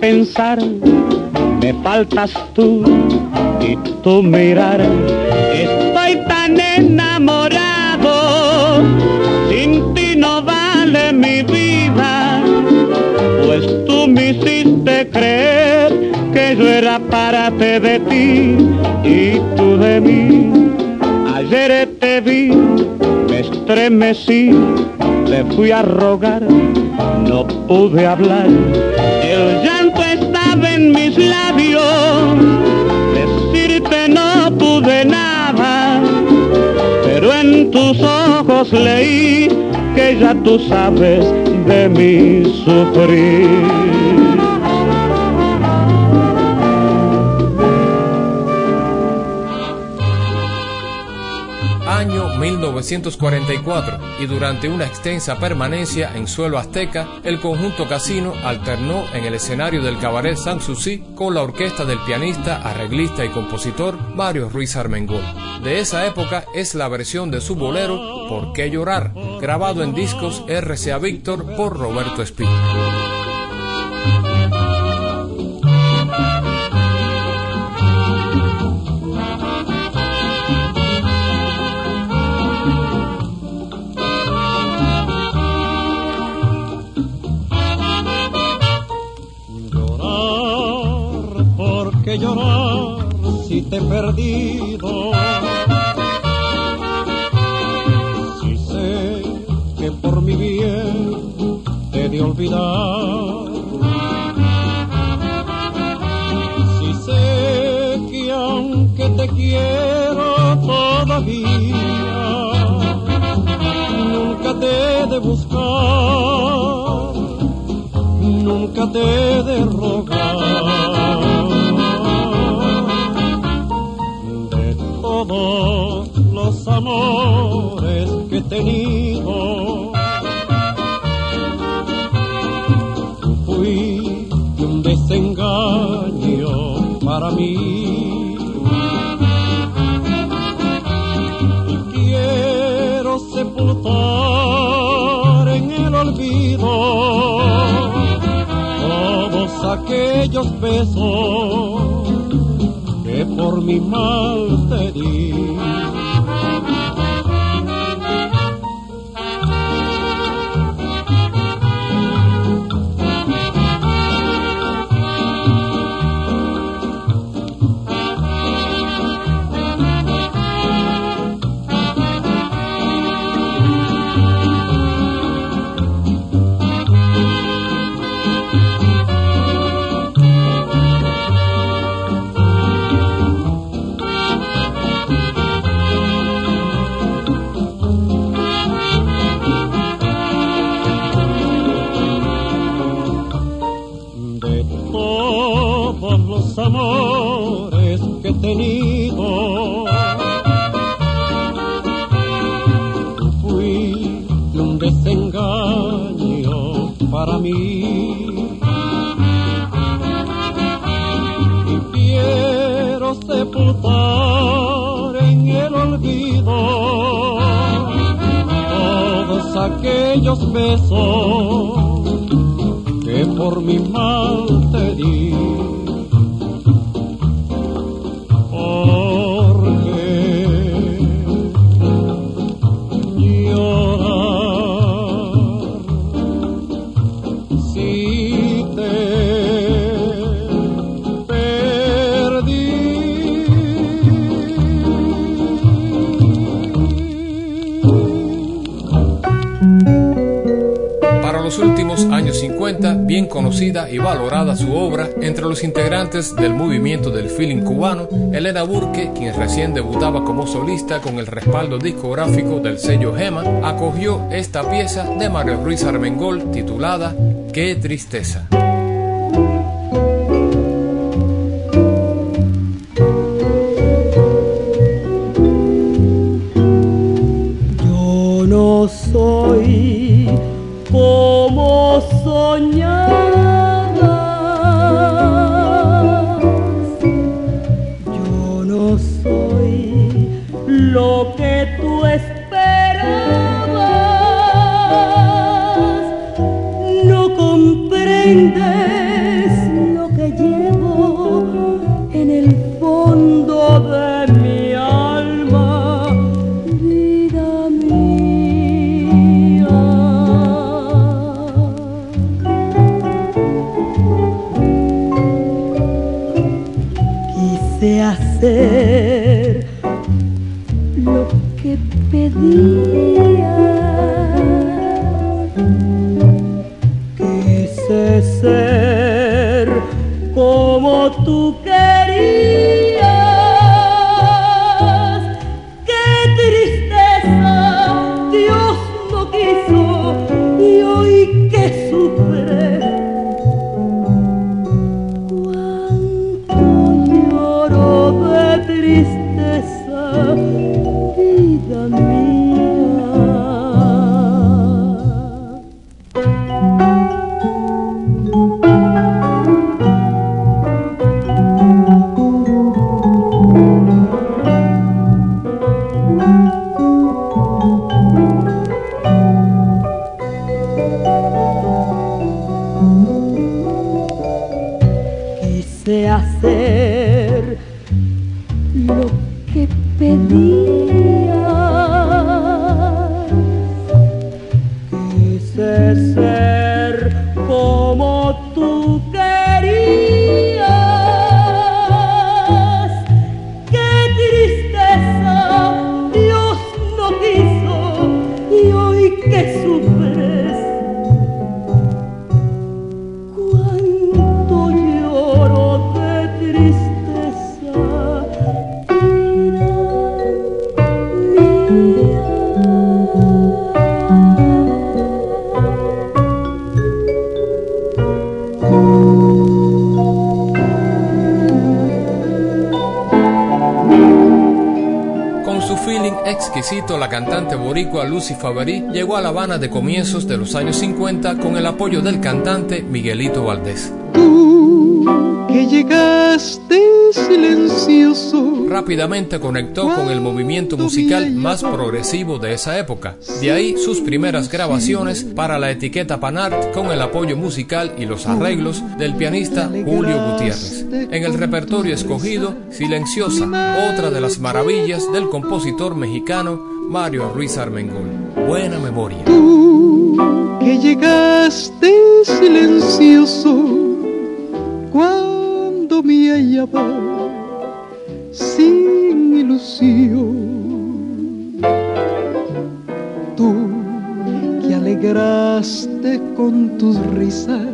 Pensar, 0.00 0.58
me 1.60 1.74
faltas 1.82 2.32
tú 2.54 2.82
y 3.60 3.76
tu 4.02 4.22
mirar. 4.22 4.80
Estoy 5.52 6.16
tan 6.26 6.58
enamorado, 6.58 8.12
sin 9.50 9.94
ti 9.94 10.16
no 10.16 10.42
vale 10.42 11.12
mi 11.12 11.42
vida, 11.42 12.42
pues 13.44 13.66
tú 13.86 14.08
me 14.08 14.30
hiciste 14.30 15.10
creer 15.10 15.92
que 16.32 16.56
yo 16.56 16.66
era 16.66 16.98
parte 16.98 17.78
de 17.78 18.00
ti 18.00 18.56
y 19.04 19.38
tú 19.56 19.76
de 19.76 20.00
mí 20.00 20.50
ayer 21.34 21.88
te 22.00 22.20
vi, 22.20 22.52
me 23.28 23.40
estremecí, 23.40 24.50
te 25.26 25.44
fui 25.54 25.70
a 25.70 25.82
rogar, 25.82 26.42
no 26.42 27.46
pude 27.66 28.06
hablar. 28.06 28.48
El 30.52 30.58
llanto 30.58 30.66
estaba 30.66 30.74
en 30.74 30.92
mis 30.92 31.16
labios, 31.16 31.82
decirte 33.14 34.08
no 34.08 34.50
pude 34.58 35.04
nada, 35.04 36.00
pero 37.04 37.32
en 37.32 37.70
tus 37.70 38.00
ojos 38.02 38.72
leí 38.72 39.48
que 39.94 40.18
ya 40.18 40.34
tú 40.42 40.58
sabes 40.68 41.24
de 41.66 41.88
mi 41.88 42.44
sufrir. 42.64 44.29
1944 52.82 53.98
y 54.20 54.26
durante 54.26 54.68
una 54.68 54.86
extensa 54.86 55.38
permanencia 55.38 56.12
en 56.14 56.26
suelo 56.26 56.58
azteca, 56.58 57.08
el 57.24 57.40
conjunto 57.40 57.88
Casino 57.88 58.32
alternó 58.44 59.04
en 59.12 59.24
el 59.24 59.34
escenario 59.34 59.82
del 59.82 59.98
cabaret 59.98 60.36
Sanssouci 60.36 61.04
con 61.14 61.34
la 61.34 61.42
orquesta 61.42 61.84
del 61.84 61.98
pianista, 62.00 62.62
arreglista 62.62 63.24
y 63.24 63.28
compositor 63.28 63.96
Mario 64.14 64.48
Ruiz 64.48 64.76
Armengol. 64.76 65.22
De 65.62 65.80
esa 65.80 66.06
época 66.06 66.44
es 66.54 66.74
la 66.74 66.88
versión 66.88 67.30
de 67.30 67.40
su 67.40 67.54
bolero 67.54 68.20
¿Por 68.30 68.52
qué 68.52 68.70
llorar?, 68.70 69.12
grabado 69.40 69.82
en 69.82 69.92
discos 69.92 70.44
RCA 70.46 70.98
Víctor 70.98 71.56
por 71.56 71.76
Roberto 71.76 72.22
Espín. 92.12 92.20
llorar 92.20 93.08
si 93.46 93.62
te 93.62 93.76
he 93.76 93.80
perdido. 93.80 95.12
Si 98.40 98.56
sé 98.56 99.22
que 99.78 99.92
por 99.92 100.20
mi 100.22 100.34
bien 100.34 101.62
te 101.92 102.08
de 102.08 102.20
olvidar. 102.20 103.50
Si 106.78 106.94
sé 106.94 108.00
que 108.10 108.32
aunque 108.32 109.08
te 109.10 109.28
quiero 109.28 110.58
todavía, 110.60 112.18
nunca 114.12 114.58
te 114.58 115.06
de 115.06 115.18
buscar, 115.18 115.60
nunca 118.20 118.92
te 118.92 119.42
de 119.44 119.64
rogar. 119.64 120.69
Amores 126.72 128.10
que 128.28 128.36
he 128.38 128.42
tenido. 128.42 129.92
Fui 133.46 134.28
un 134.58 134.82
desengaño 134.82 136.54
para 137.04 137.30
mí. 137.32 138.36
Quiero 141.92 143.18
sepultar 143.34 143.88
en 145.48 145.70
el 145.70 145.94
olvido 145.94 146.68
todos 148.88 149.64
aquellos 149.78 150.60
besos 150.60 152.00
por 153.40 153.62
mi 153.62 153.80
mal 153.80 154.68
te 154.68 154.92
di. 154.92 155.59
aquellos 220.30 220.90
que 223.04 223.26
por 223.36 223.60
mi 223.60 223.78
mano 223.78 224.19
y 253.62 253.98
valorada 253.98 254.56
su 254.56 254.74
obra 254.74 255.10
entre 255.20 255.44
los 255.44 255.62
integrantes 255.62 256.34
del 256.34 256.54
movimiento 256.54 257.10
del 257.10 257.28
feeling 257.28 257.62
cubano, 257.62 258.08
Elena 258.32 258.62
Burke, 258.62 259.12
quien 259.14 259.36
recién 259.36 259.74
debutaba 259.74 260.24
como 260.24 260.46
solista 260.46 261.02
con 261.02 261.18
el 261.18 261.26
respaldo 261.26 261.76
discográfico 261.76 262.60
del 262.60 262.78
sello 262.78 263.14
Gema, 263.14 263.42
acogió 263.62 264.26
esta 264.30 264.70
pieza 264.70 265.04
de 265.04 265.28
Mario 265.28 265.62
Ruiz 265.62 265.84
Armengol 265.84 266.50
titulada 266.50 267.14
Qué 267.52 267.74
tristeza. 267.74 268.48
La 426.70 427.08
cantante 427.08 427.56
boricua 427.56 428.04
Lucy 428.04 428.36
Favary 428.36 428.86
llegó 428.92 429.16
a 429.16 429.20
La 429.20 429.30
Habana 429.30 429.58
de 429.58 429.68
comienzos 429.68 430.28
de 430.28 430.36
los 430.36 430.54
años 430.54 430.76
50 430.76 431.38
con 431.38 431.56
el 431.56 431.66
apoyo 431.66 432.00
del 432.00 432.20
cantante 432.20 432.80
Miguelito 432.82 433.42
Valdés. 433.42 433.92
Silencioso. 437.12 438.66
Rápidamente 438.68 439.40
conectó 439.40 439.94
con 439.94 440.08
el 440.08 440.20
movimiento 440.20 440.76
musical 440.76 441.30
más 441.32 441.62
progresivo 441.62 442.38
de 442.38 442.54
esa 442.54 442.78
época. 442.78 443.16
De 443.40 443.50
ahí 443.52 443.76
sus 443.76 444.00
primeras 444.00 444.50
grabaciones 444.50 445.24
para 445.24 445.58
la 445.58 445.70
etiqueta 445.70 446.20
Panart 446.20 446.72
con 446.72 446.90
el 446.90 447.00
apoyo 447.00 447.36
musical 447.36 447.92
y 447.98 448.06
los 448.06 448.26
arreglos 448.26 448.82
del 448.98 449.14
pianista 449.14 449.68
Julio 449.68 450.32
Gutiérrez. 450.32 450.86
En 450.92 451.24
el 451.24 451.34
repertorio 451.34 451.94
escogido, 451.94 452.54
Silenciosa, 452.70 453.44
otra 453.92 454.10
de 454.10 454.20
las 454.20 454.38
maravillas 454.38 455.10
del 455.12 455.28
compositor 455.28 455.94
mexicano 455.94 456.60
Mario 456.88 457.30
Ruiz 457.34 457.56
Armengol. 457.56 458.10
Buena 458.46 458.78
memoria. 458.78 459.24
que 460.60 460.78
llegaste 460.78 461.94
silencioso 462.24 463.80
me 466.10 466.30
hallaba 466.32 466.86
sin 468.32 469.36
ilusión. 469.42 470.36
Tú 473.36 473.52
que 474.60 474.74
alegraste 474.74 476.20
con 476.36 476.76
tus 476.78 476.96
risas 477.18 477.68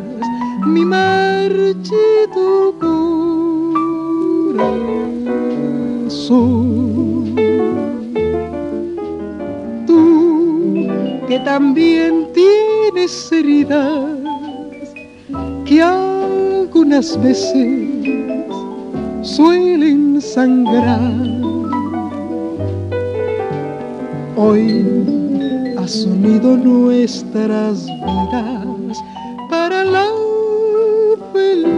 mi 0.67 0.85
marchito 0.85 2.45
corazón. 2.79 4.75
Tú 9.87 10.01
que 11.27 11.39
también 11.39 12.27
tienes 12.33 13.31
heridas 13.31 14.11
que 15.65 15.81
algunas 15.81 17.19
veces 17.23 17.86
suelen 19.37 20.19
sangrar. 20.19 21.13
Hoy 24.35 24.65
has 25.77 26.05
unido 26.05 26.57
nuestras 26.57 27.85
vidas 27.85 28.97
para 29.47 29.83
la 29.83 30.07
felicidad. 31.33 31.77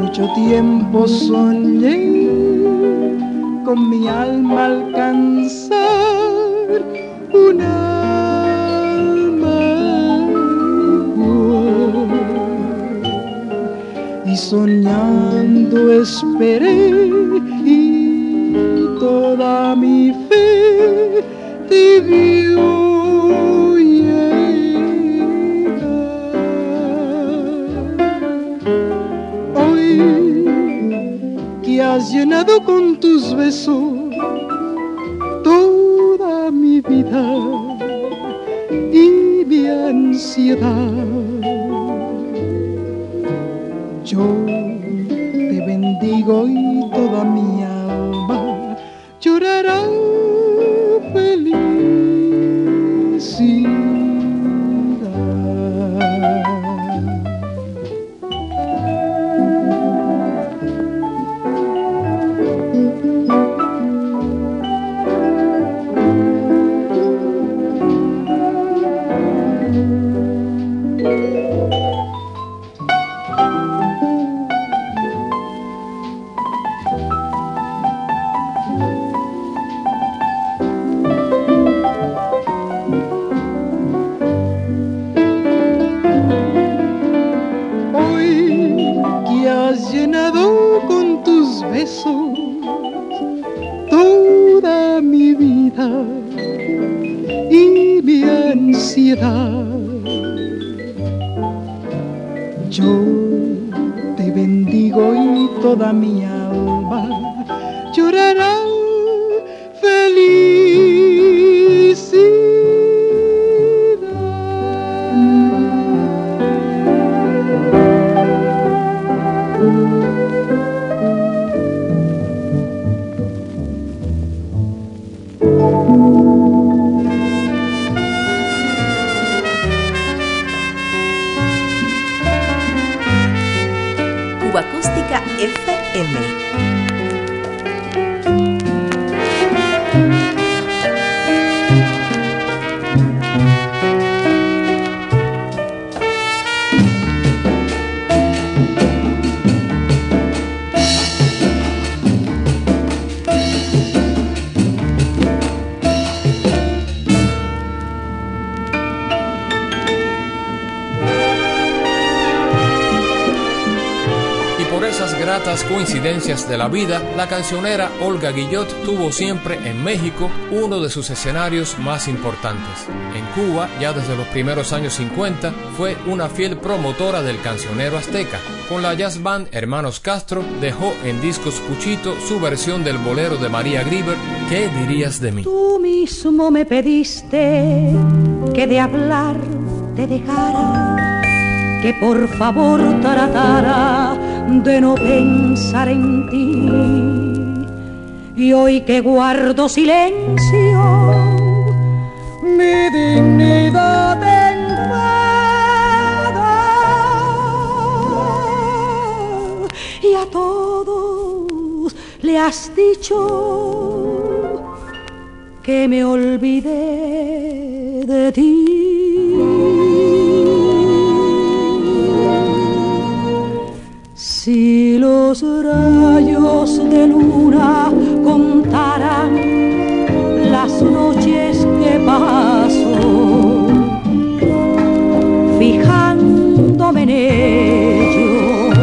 Mucho 0.00 0.24
tiempo 0.34 1.06
soñé 1.06 2.10
con 3.64 3.88
mi 3.88 4.08
alma 4.08 4.66
alcanzar 4.66 5.78
un 7.32 7.62
y 14.32 14.36
soñando 14.36 15.92
esperé 15.92 17.10
y 17.66 18.54
toda 18.98 19.76
mi 19.76 20.14
fe 20.26 21.22
te 21.68 22.00
vio 22.00 23.76
llegar. 23.76 24.54
Hoy 29.54 30.46
que 31.62 31.82
has 31.82 32.10
llenado 32.10 32.64
con 32.64 32.98
tus 33.00 33.34
besos 33.34 33.92
toda 35.44 36.50
mi 36.50 36.80
vida 36.80 37.24
y 38.92 39.44
mi 39.44 39.66
ansiedad. 39.66 41.31
Bendigo 46.32 46.91
de 166.32 166.56
la 166.56 166.68
vida, 166.68 167.02
la 167.14 167.28
cancionera 167.28 167.90
Olga 168.00 168.32
Guillot 168.32 168.66
tuvo 168.84 169.12
siempre 169.12 169.68
en 169.68 169.84
México 169.84 170.30
uno 170.50 170.80
de 170.80 170.88
sus 170.88 171.10
escenarios 171.10 171.78
más 171.78 172.08
importantes. 172.08 172.88
En 173.14 173.22
Cuba, 173.34 173.68
ya 173.78 173.92
desde 173.92 174.16
los 174.16 174.26
primeros 174.28 174.72
años 174.72 174.94
50, 174.94 175.52
fue 175.76 175.94
una 176.06 176.30
fiel 176.30 176.56
promotora 176.56 177.22
del 177.22 177.38
cancionero 177.42 177.98
azteca. 177.98 178.38
Con 178.70 178.80
la 178.80 178.94
jazz 178.94 179.22
band 179.22 179.48
Hermanos 179.52 180.00
Castro, 180.00 180.42
dejó 180.58 180.94
en 181.04 181.20
discos 181.20 181.56
Puchito 181.68 182.16
su 182.26 182.40
versión 182.40 182.82
del 182.82 182.96
bolero 182.96 183.36
de 183.36 183.50
María 183.50 183.82
Grieber, 183.82 184.16
¿Qué 184.48 184.70
dirías 184.80 185.20
de 185.20 185.32
mí? 185.32 185.42
Tú 185.42 185.78
mismo 185.82 186.50
me 186.50 186.64
pediste 186.64 187.92
que 188.54 188.66
de 188.66 188.80
hablar 188.80 189.36
te 189.96 190.06
dejara, 190.06 191.20
que 191.82 191.92
por 192.00 192.26
favor 192.38 192.80
tratara 193.02 194.21
de 194.60 194.80
no 194.82 194.94
pensar 194.94 195.88
en 195.88 196.28
ti. 196.28 196.68
Y 198.36 198.52
hoy 198.52 198.82
que 198.82 199.00
guardo 199.00 199.66
silencio, 199.68 200.80
mi 202.42 202.90
dignidad 202.90 204.22
enfada. 204.22 204.58
Y 210.02 210.14
a 210.14 210.26
todos 210.30 211.96
le 212.20 212.38
has 212.38 212.70
dicho 212.76 214.60
que 215.62 215.88
me 215.88 216.04
olvidé 216.04 218.04
de 218.06 218.30
ti. 218.32 218.91
Si 224.44 224.98
los 224.98 225.40
rayos 225.40 226.90
de 226.90 227.06
luna 227.06 227.92
contaran 228.24 229.30
las 230.50 230.82
noches 230.82 231.64
que 231.80 232.00
paso, 232.04 233.68
fijándome 235.60 237.02
en 237.04 237.08
ellos 237.10 238.74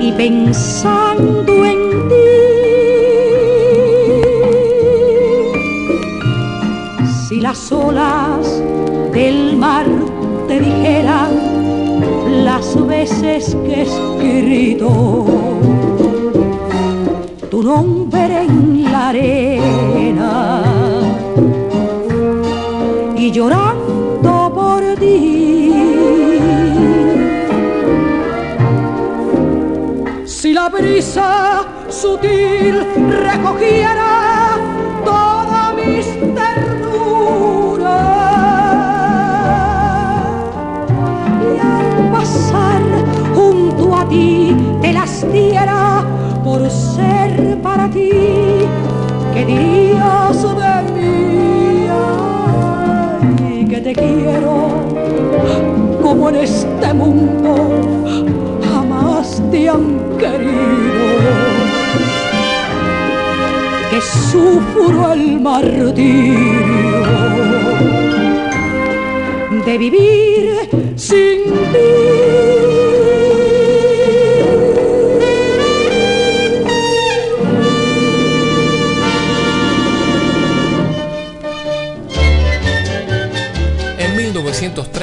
y 0.00 0.12
pensando 0.12 1.66
en 1.66 2.08
ti, 2.08 2.30
si 7.28 7.42
las 7.42 7.70
olas 7.70 8.62
del 9.12 9.54
mar 9.58 9.84
te 10.46 10.60
dijeran 10.60 11.37
las 12.74 12.86
veces 12.86 13.56
que 13.64 13.74
he 13.74 13.82
escrito 13.82 15.24
tu 17.50 17.62
nombre 17.62 18.42
en 18.42 18.84
la 18.92 19.08
arena 19.08 20.62
y 23.16 23.30
llorando 23.30 24.52
por 24.54 24.82
ti. 24.96 25.72
Si 30.26 30.52
la 30.52 30.68
brisa 30.68 31.64
sutil 31.88 32.84
recogiera 33.24 33.97
te 53.88 53.94
quiero 53.94 54.68
como 56.02 56.28
en 56.28 56.36
este 56.36 56.92
mundo 56.92 57.54
jamás 58.70 59.42
te 59.50 59.66
han 59.66 59.98
querido. 60.18 61.08
Que 63.90 64.00
sufro 64.02 65.12
el 65.14 65.40
martirio 65.40 66.34
de 69.64 69.78
vivir 69.78 70.68
sin 70.96 71.44
ti. 71.72 72.57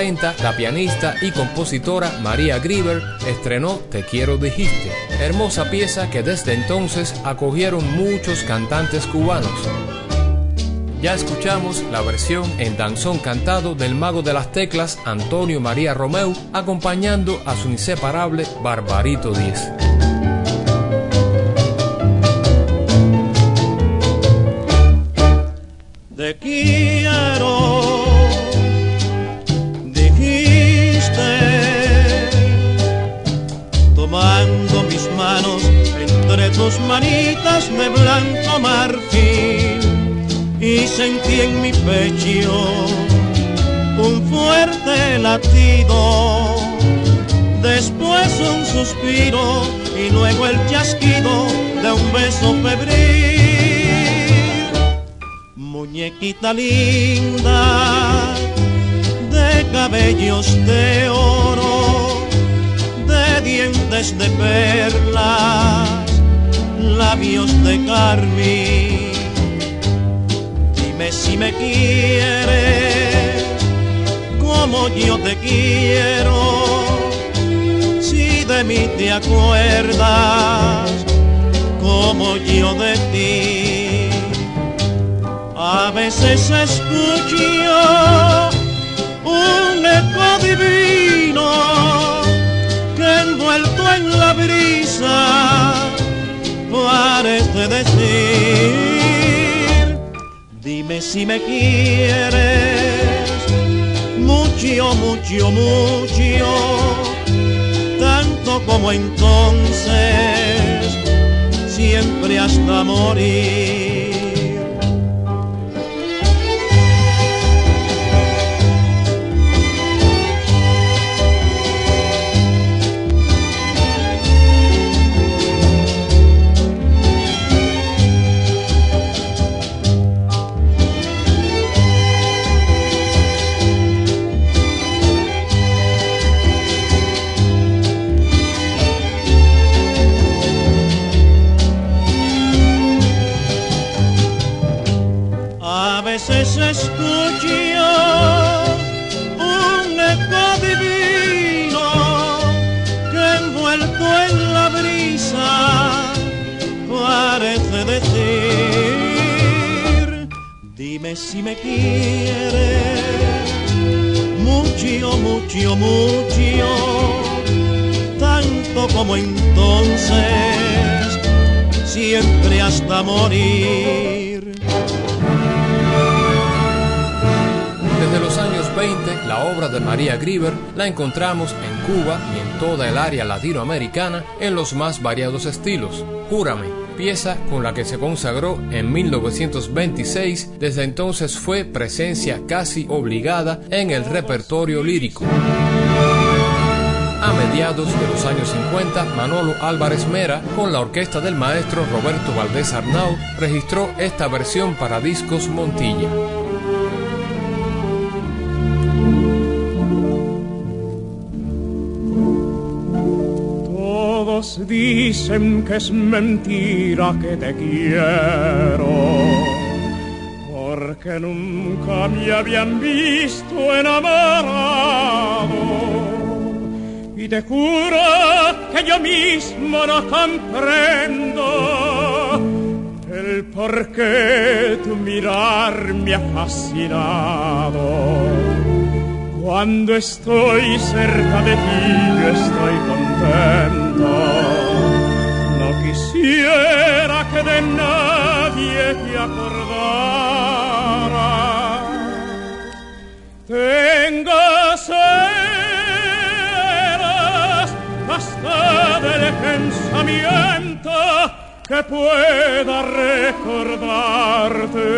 La 0.05 0.55
pianista 0.55 1.15
y 1.19 1.31
compositora 1.31 2.19
María 2.21 2.59
Grieber 2.59 3.01
estrenó 3.27 3.79
Te 3.89 4.03
quiero 4.03 4.37
dijiste, 4.37 4.91
hermosa 5.19 5.71
pieza 5.71 6.11
que 6.11 6.21
desde 6.21 6.53
entonces 6.53 7.19
acogieron 7.23 7.83
muchos 7.97 8.43
cantantes 8.43 9.07
cubanos. 9.07 9.49
Ya 11.01 11.15
escuchamos 11.15 11.83
la 11.91 12.01
versión 12.01 12.43
en 12.59 12.77
danzón 12.77 13.17
cantado 13.17 13.73
del 13.73 13.95
mago 13.95 14.21
de 14.21 14.33
las 14.33 14.51
teclas 14.51 14.99
Antonio 15.05 15.59
María 15.59 15.95
Romeu 15.95 16.35
acompañando 16.53 17.41
a 17.47 17.55
su 17.55 17.69
inseparable 17.69 18.45
Barbarito 18.61 19.33
Díez. 19.33 19.59
Tus 36.65 36.79
manitas 36.79 37.69
de 37.77 37.89
blanco 37.89 38.59
marfil 38.59 39.79
y 40.59 40.87
sentí 40.87 41.41
en 41.41 41.61
mi 41.61 41.71
pecho 41.71 42.55
un 43.99 44.15
fuerte 44.31 45.19
latido, 45.19 46.55
después 47.61 48.29
un 48.39 48.65
suspiro 48.65 49.61
y 49.95 50.09
luego 50.09 50.47
el 50.47 50.57
chasquido 50.67 51.45
de 51.83 51.91
un 51.91 52.13
beso 52.13 52.55
febril. 52.63 53.91
Muñequita 55.55 56.51
linda 56.51 58.33
de 59.29 59.65
cabellos 59.71 60.47
de 60.65 61.09
oro, 61.09 62.25
de 63.07 63.41
dientes 63.41 64.17
de 64.17 64.29
perlas 64.29 66.04
labios 66.85 67.51
de 67.63 67.85
carmín. 67.85 69.11
Dime 70.75 71.11
si 71.11 71.37
me 71.37 71.53
quieres 71.53 73.25
como 74.39 74.87
yo 74.89 75.17
te 75.19 75.35
quiero, 75.37 76.85
si 77.99 78.43
de 78.43 78.63
mí 78.63 78.89
te 78.97 79.11
acuerdas 79.11 80.89
como 81.81 82.37
yo 82.37 82.73
de 82.75 82.93
ti. 83.11 84.09
A 85.55 85.91
veces 85.91 86.49
escucho 86.49 87.35
un 89.23 89.85
eco 89.85 90.27
divino 90.43 91.51
que 92.95 93.19
envuelto 93.21 93.93
en 93.93 94.19
la 94.19 94.33
brisa 94.33 95.94
parece 96.83 97.67
decir, 97.67 98.73
dime 100.61 101.01
si 101.01 101.25
me 101.25 101.41
quieres. 101.41 103.31
Mucho, 104.19 104.93
mucho, 104.95 105.51
mucho, 105.51 106.45
tanto 107.99 108.61
como 108.65 108.91
entonces, 108.91 109.95
siempre 111.67 112.39
hasta 112.39 112.83
morir. 112.83 113.84
Área 182.97 183.25
latinoamericana 183.25 184.23
en 184.39 184.55
los 184.55 184.73
más 184.73 185.01
variados 185.01 185.45
estilos. 185.45 186.03
Júrame, 186.29 186.67
pieza 186.97 187.37
con 187.49 187.63
la 187.63 187.73
que 187.73 187.85
se 187.85 187.99
consagró 187.99 188.59
en 188.71 188.91
1926, 188.91 190.59
desde 190.59 190.83
entonces 190.83 191.37
fue 191.37 191.65
presencia 191.65 192.41
casi 192.47 192.85
obligada 192.89 193.61
en 193.69 193.91
el 193.91 194.05
repertorio 194.05 194.83
lírico. 194.83 195.23
A 197.21 197.33
mediados 197.33 197.87
de 197.87 198.07
los 198.07 198.25
años 198.25 198.49
50, 198.49 199.03
Manolo 199.15 199.55
Álvarez 199.61 200.07
Mera, 200.07 200.43
con 200.55 200.71
la 200.71 200.79
orquesta 200.79 201.21
del 201.21 201.35
maestro 201.35 201.83
Roberto 201.91 202.35
Valdés 202.35 202.71
Arnau, 202.73 203.17
registró 203.39 203.89
esta 203.97 204.27
versión 204.27 204.75
para 204.75 205.01
discos 205.01 205.47
Montilla. 205.47 206.07
Dicen 214.67 215.63
que 215.63 215.77
es 215.77 215.89
mentira 215.91 217.15
que 217.21 217.37
te 217.37 217.55
quiero, 217.55 218.87
porque 220.51 221.19
nunca 221.19 222.07
me 222.07 222.31
habían 222.31 222.79
visto 222.79 223.75
enamorado. 223.75 225.45
Y 227.15 227.27
te 227.27 227.41
juro 227.41 227.97
que 228.73 228.83
yo 228.83 228.99
mismo 228.99 229.85
no 229.85 230.07
comprendo 230.07 231.43
el 233.11 233.45
por 233.45 233.91
qué 233.91 234.77
tu 234.83 234.95
mirar 234.95 235.93
me 235.93 236.13
ha 236.13 236.19
fascinado 236.19 237.95
cuando 239.45 239.95
estoy 239.95 240.77
cerca 240.79 241.41
de 241.43 241.55
ti 241.55 241.87
yo 242.19 242.29
estoy 242.29 242.75
contento. 242.89 244.34
Quisiera 246.25 247.21
que 247.31 247.41
de 247.43 247.59
nadie 247.61 248.95
te 249.03 249.13
acordara. 249.15 250.23
Tengo 253.45 254.41
ceras 254.75 254.95
hasta 258.09 258.99
del 259.05 259.23
pensamiento 259.35 260.97
que 261.67 261.83
pueda 261.83 262.77
recordarte 263.03 264.89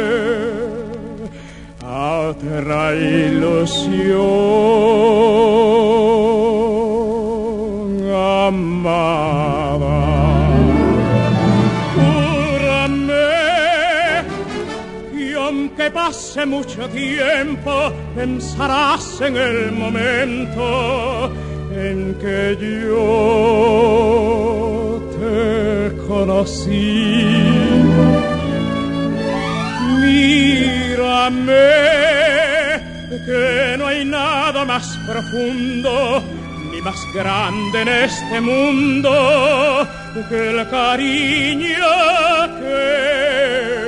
otra 1.84 2.96
ilusión 2.96 4.16
amada. 8.16 10.27
Pase 15.92 16.46
mucho 16.46 16.88
tiempo, 16.90 17.92
pensarás 18.16 19.22
en 19.22 19.38
el 19.38 19.72
momento 19.72 21.32
en 21.76 22.16
que 22.16 22.58
yo 22.60 22.98
te 25.20 25.96
conocí. 26.08 27.68
Que 33.28 33.76
no 33.78 33.88
hay 33.88 34.06
nada 34.06 34.64
más 34.64 34.98
profundo 35.06 36.24
ni 36.72 36.82
más 36.82 36.96
grande 37.14 37.82
en 37.82 37.88
este 37.90 38.40
mundo 38.40 39.86
que 40.30 40.52
el 40.52 40.70
cariño 40.70 41.76
que 42.60 43.87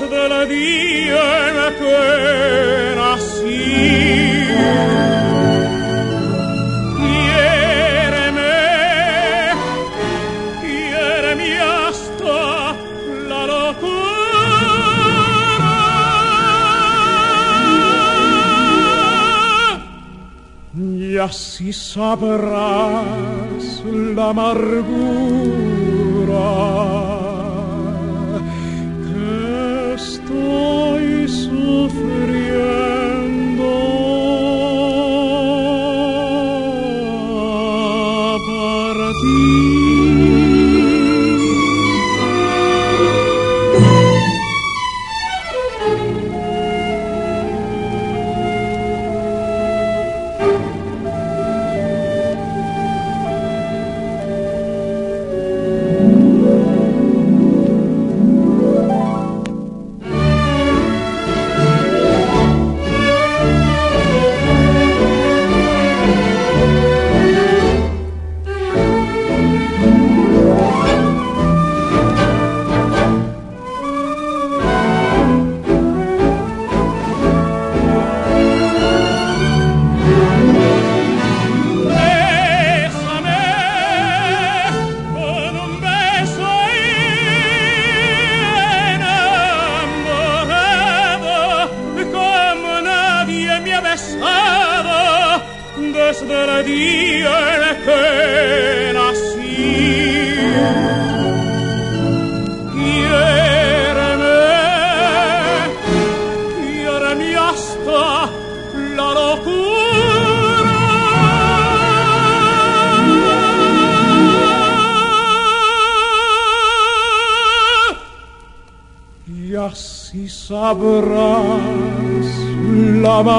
del 0.00 0.48
día 0.48 1.48
en 1.48 1.56
que 1.78 2.94
nací. 2.96 4.46
Quiéreme, 6.98 8.56
quiéreme 10.60 11.50
hasta 11.60 12.38
la 13.28 13.42
locura. 13.46 14.74
Y 20.74 21.18
así 21.18 21.72
sabrás 21.72 23.64
la 23.84 24.30
amargura 24.30 25.52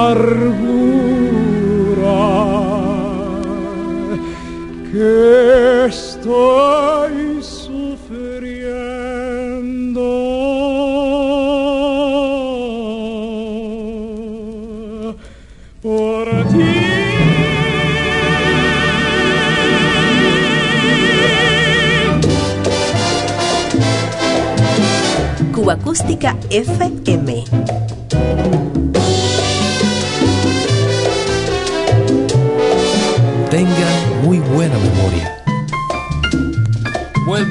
amargura 0.03 0.83
Acústica 25.73 26.37
FM. 26.49 27.82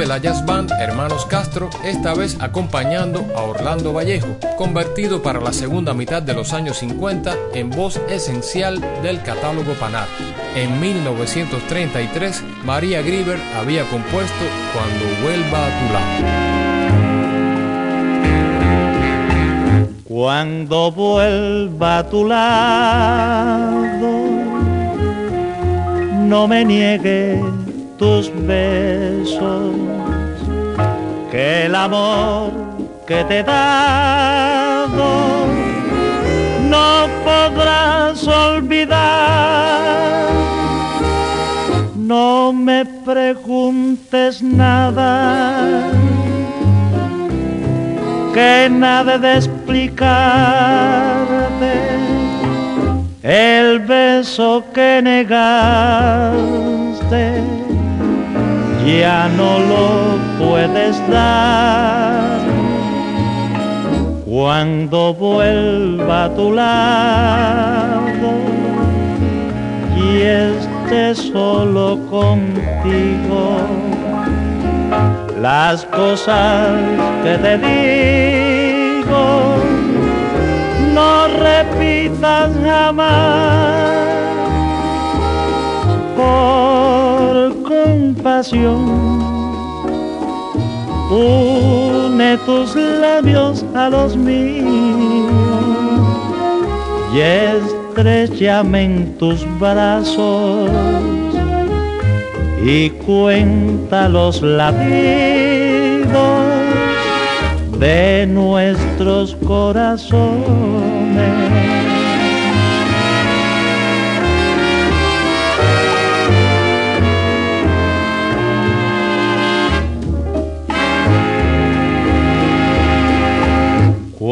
La 0.07 0.19
jazz 0.19 0.45
band 0.45 0.71
Hermanos 0.81 1.27
Castro, 1.27 1.71
esta 1.85 2.13
vez 2.15 2.37
acompañando 2.41 3.25
a 3.37 3.43
Orlando 3.43 3.93
Vallejo, 3.93 4.37
convertido 4.59 5.23
para 5.23 5.41
la 5.41 5.53
segunda 5.53 5.95
mitad 5.95 6.21
de 6.21 6.35
los 6.35 6.53
años 6.53 6.79
50 6.79 7.37
en 7.55 7.71
voz 7.71 8.01
esencial 8.09 8.81
del 9.03 9.23
catálogo 9.23 9.75
Panar. 9.75 10.09
En 10.57 10.81
1933, 10.81 12.43
María 12.65 13.01
Grieber 13.03 13.39
había 13.57 13.85
compuesto 13.85 14.35
Cuando 14.73 15.05
vuelva 15.23 15.67
a 15.67 15.71
tu 15.79 15.93
lado. 15.93 16.43
Cuando 20.05 20.91
vuelva 20.91 21.99
a 21.99 22.11
tu 22.11 22.27
lado, 22.27 24.11
no 26.27 26.49
me 26.49 26.65
niegues 26.65 27.41
tus 28.03 28.33
besos, 28.45 29.77
que 31.33 31.65
el 31.65 31.75
amor 31.75 32.53
que 33.07 33.25
te 33.25 33.39
he 33.39 33.43
dado 33.43 35.47
no 36.69 37.09
podrás 37.25 38.29
olvidar. 38.29 40.29
No 41.97 42.53
me 42.53 42.85
preguntes 42.85 44.43
nada 44.43 45.91
que 48.35 48.69
nada 48.71 49.17
de 49.17 49.37
explicarte 49.37 49.73
el 53.23 53.79
beso 53.79 54.63
que 54.75 55.01
negaste 55.03 55.23
ya 58.87 59.29
no 59.37 59.59
lo 59.59 60.19
puedes 60.39 60.97
dar. 61.09 62.41
Cuando 64.25 65.15
vuelva 65.15 66.25
a 66.25 66.35
tu 66.35 66.53
lado 66.53 68.33
y 69.97 70.23
esté 70.23 71.15
solo 71.15 71.99
contigo 72.11 73.59
las 75.41 75.85
cosas 75.87 76.71
que 77.23 77.37
te 77.39 77.59
digo 77.59 79.57
no 80.95 81.29
repitas 81.29 82.51
jamás. 82.65 83.93
Por 86.17 87.02
compasión 87.85 88.81
une 91.11 92.39
tus 92.47 92.75
labios 92.75 93.65
a 93.75 93.91
los 93.91 94.17
míos 94.17 95.31
y 97.15 97.21
estrechame 97.21 98.85
en 98.85 99.19
tus 99.19 99.47
brazos 99.59 100.71
y 102.65 102.91
cuenta 102.91 104.09
los 104.09 104.41
latidos 104.41 106.13
de 107.79 108.27
nuestros 108.27 109.37
corazones. 109.45 110.23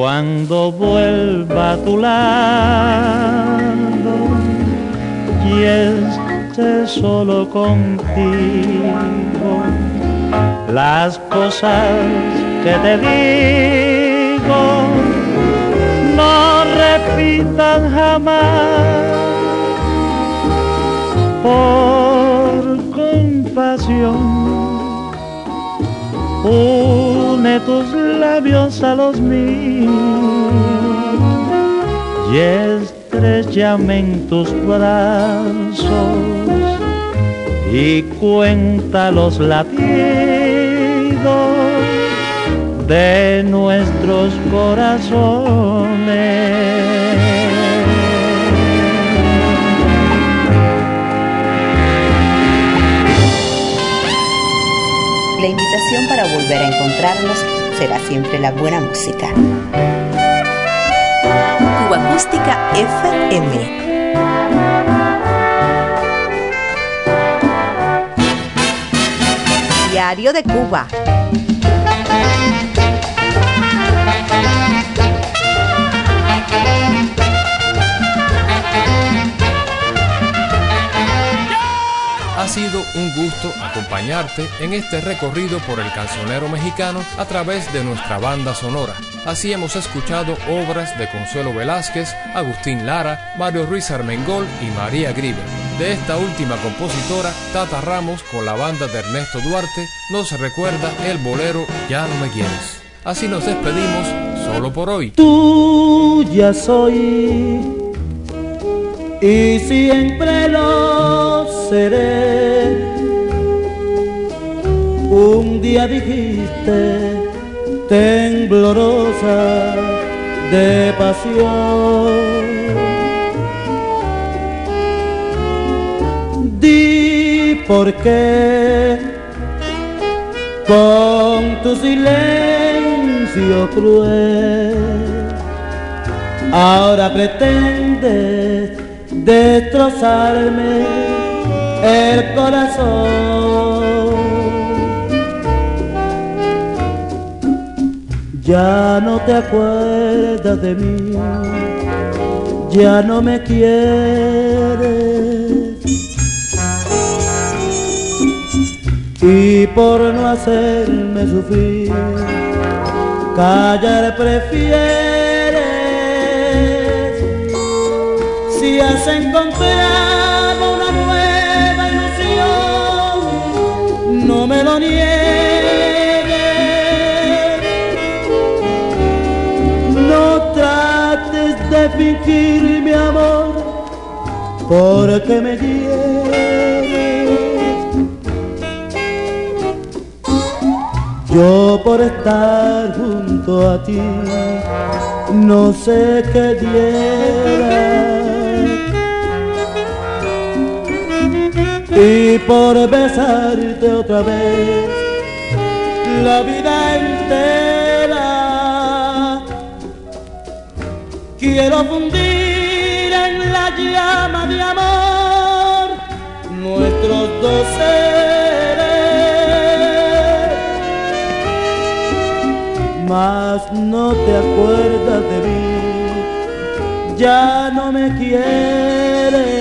Cuando 0.00 0.72
vuelva 0.72 1.72
a 1.72 1.76
tu 1.76 1.98
lado 1.98 2.14
y 5.44 5.62
esté 5.62 6.86
solo 6.86 7.46
contigo, 7.50 8.94
las 10.72 11.18
cosas 11.18 11.98
que 12.64 12.72
te 12.82 12.96
digo 12.96 14.62
no 16.16 16.64
repitas 16.64 17.92
jamás. 17.92 18.40
Por 21.42 22.62
compasión 22.96 24.29
une 26.50 27.60
tus 27.60 27.92
labios 27.94 28.82
a 28.82 28.94
los 28.96 29.20
míos 29.20 29.92
y 32.32 32.38
estrechame 32.38 33.98
en 34.00 34.28
tus 34.28 34.50
brazos 34.66 35.80
y 37.72 38.02
cuenta 38.02 39.10
los 39.12 39.38
latidos 39.38 39.80
de 42.88 43.44
nuestros 43.44 44.32
corazones. 44.50 45.90
Invitación 55.70 56.08
para 56.08 56.24
volver 56.24 56.62
a 56.62 56.66
encontrarnos 56.66 57.38
será 57.78 57.98
siempre 58.00 58.38
la 58.40 58.50
buena 58.50 58.80
música. 58.80 59.28
Cuba 61.78 62.08
Acústica 62.08 62.72
FM. 62.74 63.80
Diario 69.92 70.32
de 70.32 70.42
Cuba. 70.42 70.88
Sido 82.50 82.82
un 82.96 83.14
gusto 83.14 83.52
acompañarte 83.62 84.44
en 84.58 84.72
este 84.72 85.00
recorrido 85.00 85.60
por 85.60 85.78
el 85.78 85.88
cancionero 85.92 86.48
mexicano 86.48 87.00
a 87.16 87.24
través 87.24 87.72
de 87.72 87.84
nuestra 87.84 88.18
banda 88.18 88.56
sonora. 88.56 88.94
Así 89.24 89.52
hemos 89.52 89.76
escuchado 89.76 90.36
obras 90.48 90.98
de 90.98 91.08
Consuelo 91.08 91.54
Velázquez, 91.54 92.12
Agustín 92.34 92.86
Lara, 92.86 93.34
Mario 93.38 93.66
Ruiz 93.66 93.92
Armengol 93.92 94.48
y 94.60 94.76
María 94.76 95.12
Grieber. 95.12 95.44
De 95.78 95.92
esta 95.92 96.16
última 96.16 96.56
compositora, 96.56 97.32
Tata 97.52 97.80
Ramos, 97.82 98.24
con 98.24 98.44
la 98.44 98.54
banda 98.54 98.88
de 98.88 98.98
Ernesto 98.98 99.38
Duarte, 99.42 99.86
nos 100.10 100.32
recuerda 100.32 100.90
el 101.06 101.18
bolero 101.18 101.64
Ya 101.88 102.08
no 102.08 102.16
me 102.16 102.32
quieres. 102.32 102.82
Así 103.04 103.28
nos 103.28 103.46
despedimos 103.46 104.08
solo 104.44 104.72
por 104.72 104.90
hoy. 104.90 105.12
Tú 105.12 106.24
ya 106.32 106.52
soy 106.52 107.60
y 109.22 109.58
siempre 109.60 110.48
lo 110.48 111.29
seré. 111.70 112.76
Un 115.08 115.60
día 115.62 115.86
dijiste, 115.86 116.78
temblorosa 117.88 119.38
de 120.50 120.92
pasión. 120.98 122.10
Di 126.60 127.62
por 127.68 127.92
qué 128.02 128.98
con 130.66 131.62
tu 131.62 131.74
silencio 131.76 133.58
cruel 133.74 134.74
ahora 136.52 137.12
pretendes 137.12 138.70
destrozarme 139.10 140.99
el 141.82 142.34
corazón. 142.34 143.80
Ya 148.42 149.00
no 149.00 149.20
te 149.20 149.34
acuerdas 149.34 150.60
de 150.60 150.74
mí, 150.74 151.12
ya 152.70 153.02
no 153.02 153.22
me 153.22 153.42
quieres. 153.42 154.90
Y 159.22 159.66
por 159.68 160.00
no 160.00 160.26
hacerme 160.26 161.26
sufrir, 161.28 161.92
callar 163.36 164.16
prefieres. 164.16 164.80
Si 168.58 168.80
has 168.80 169.06
encontrado 169.06 170.09
de 182.20 182.24
fingir 182.24 182.82
mi 182.82 182.92
amor, 182.92 183.54
porque 184.68 185.40
me 185.40 185.56
hieres. 185.56 186.60
Yo 191.32 191.80
por 191.84 192.00
estar 192.00 192.96
junto 192.96 193.70
a 193.70 193.82
ti 193.84 194.00
no 195.32 195.72
sé 195.72 196.22
qué 196.32 196.54
diera. 196.60 197.80
Y 201.96 202.38
por 202.38 202.88
besarte 202.88 203.92
otra 203.92 204.22
vez 204.22 204.88
la 206.24 206.42
vida 206.42 206.89
quiero 211.52 211.84
fundir 211.84 213.12
en 213.12 213.52
la 213.52 213.66
llama 213.76 214.46
de 214.46 214.62
amor 214.72 215.86
nuestros 216.64 217.24
dos 217.42 217.66
seres. 217.78 218.10
mas 223.08 223.60
no 223.72 224.12
te 224.24 224.32
acuerdas 224.44 225.22
de 225.30 225.38
mí, 225.46 227.16
ya 227.16 227.70
no 227.74 227.90
me 227.90 228.06
quieres. 228.16 229.59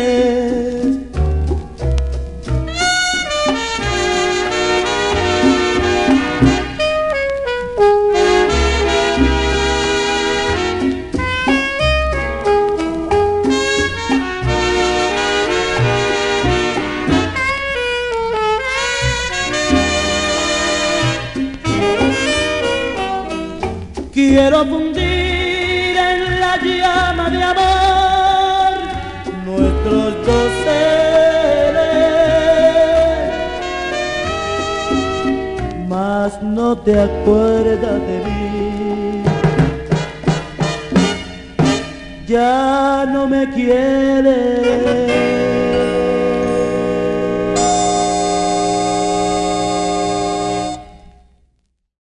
Te 36.92 37.00
acuerdas 37.00 38.02
de 38.08 38.18
mí, 38.26 39.24
ya 42.26 43.06
no 43.08 43.28
me 43.28 43.48
quieres. 43.52 45.09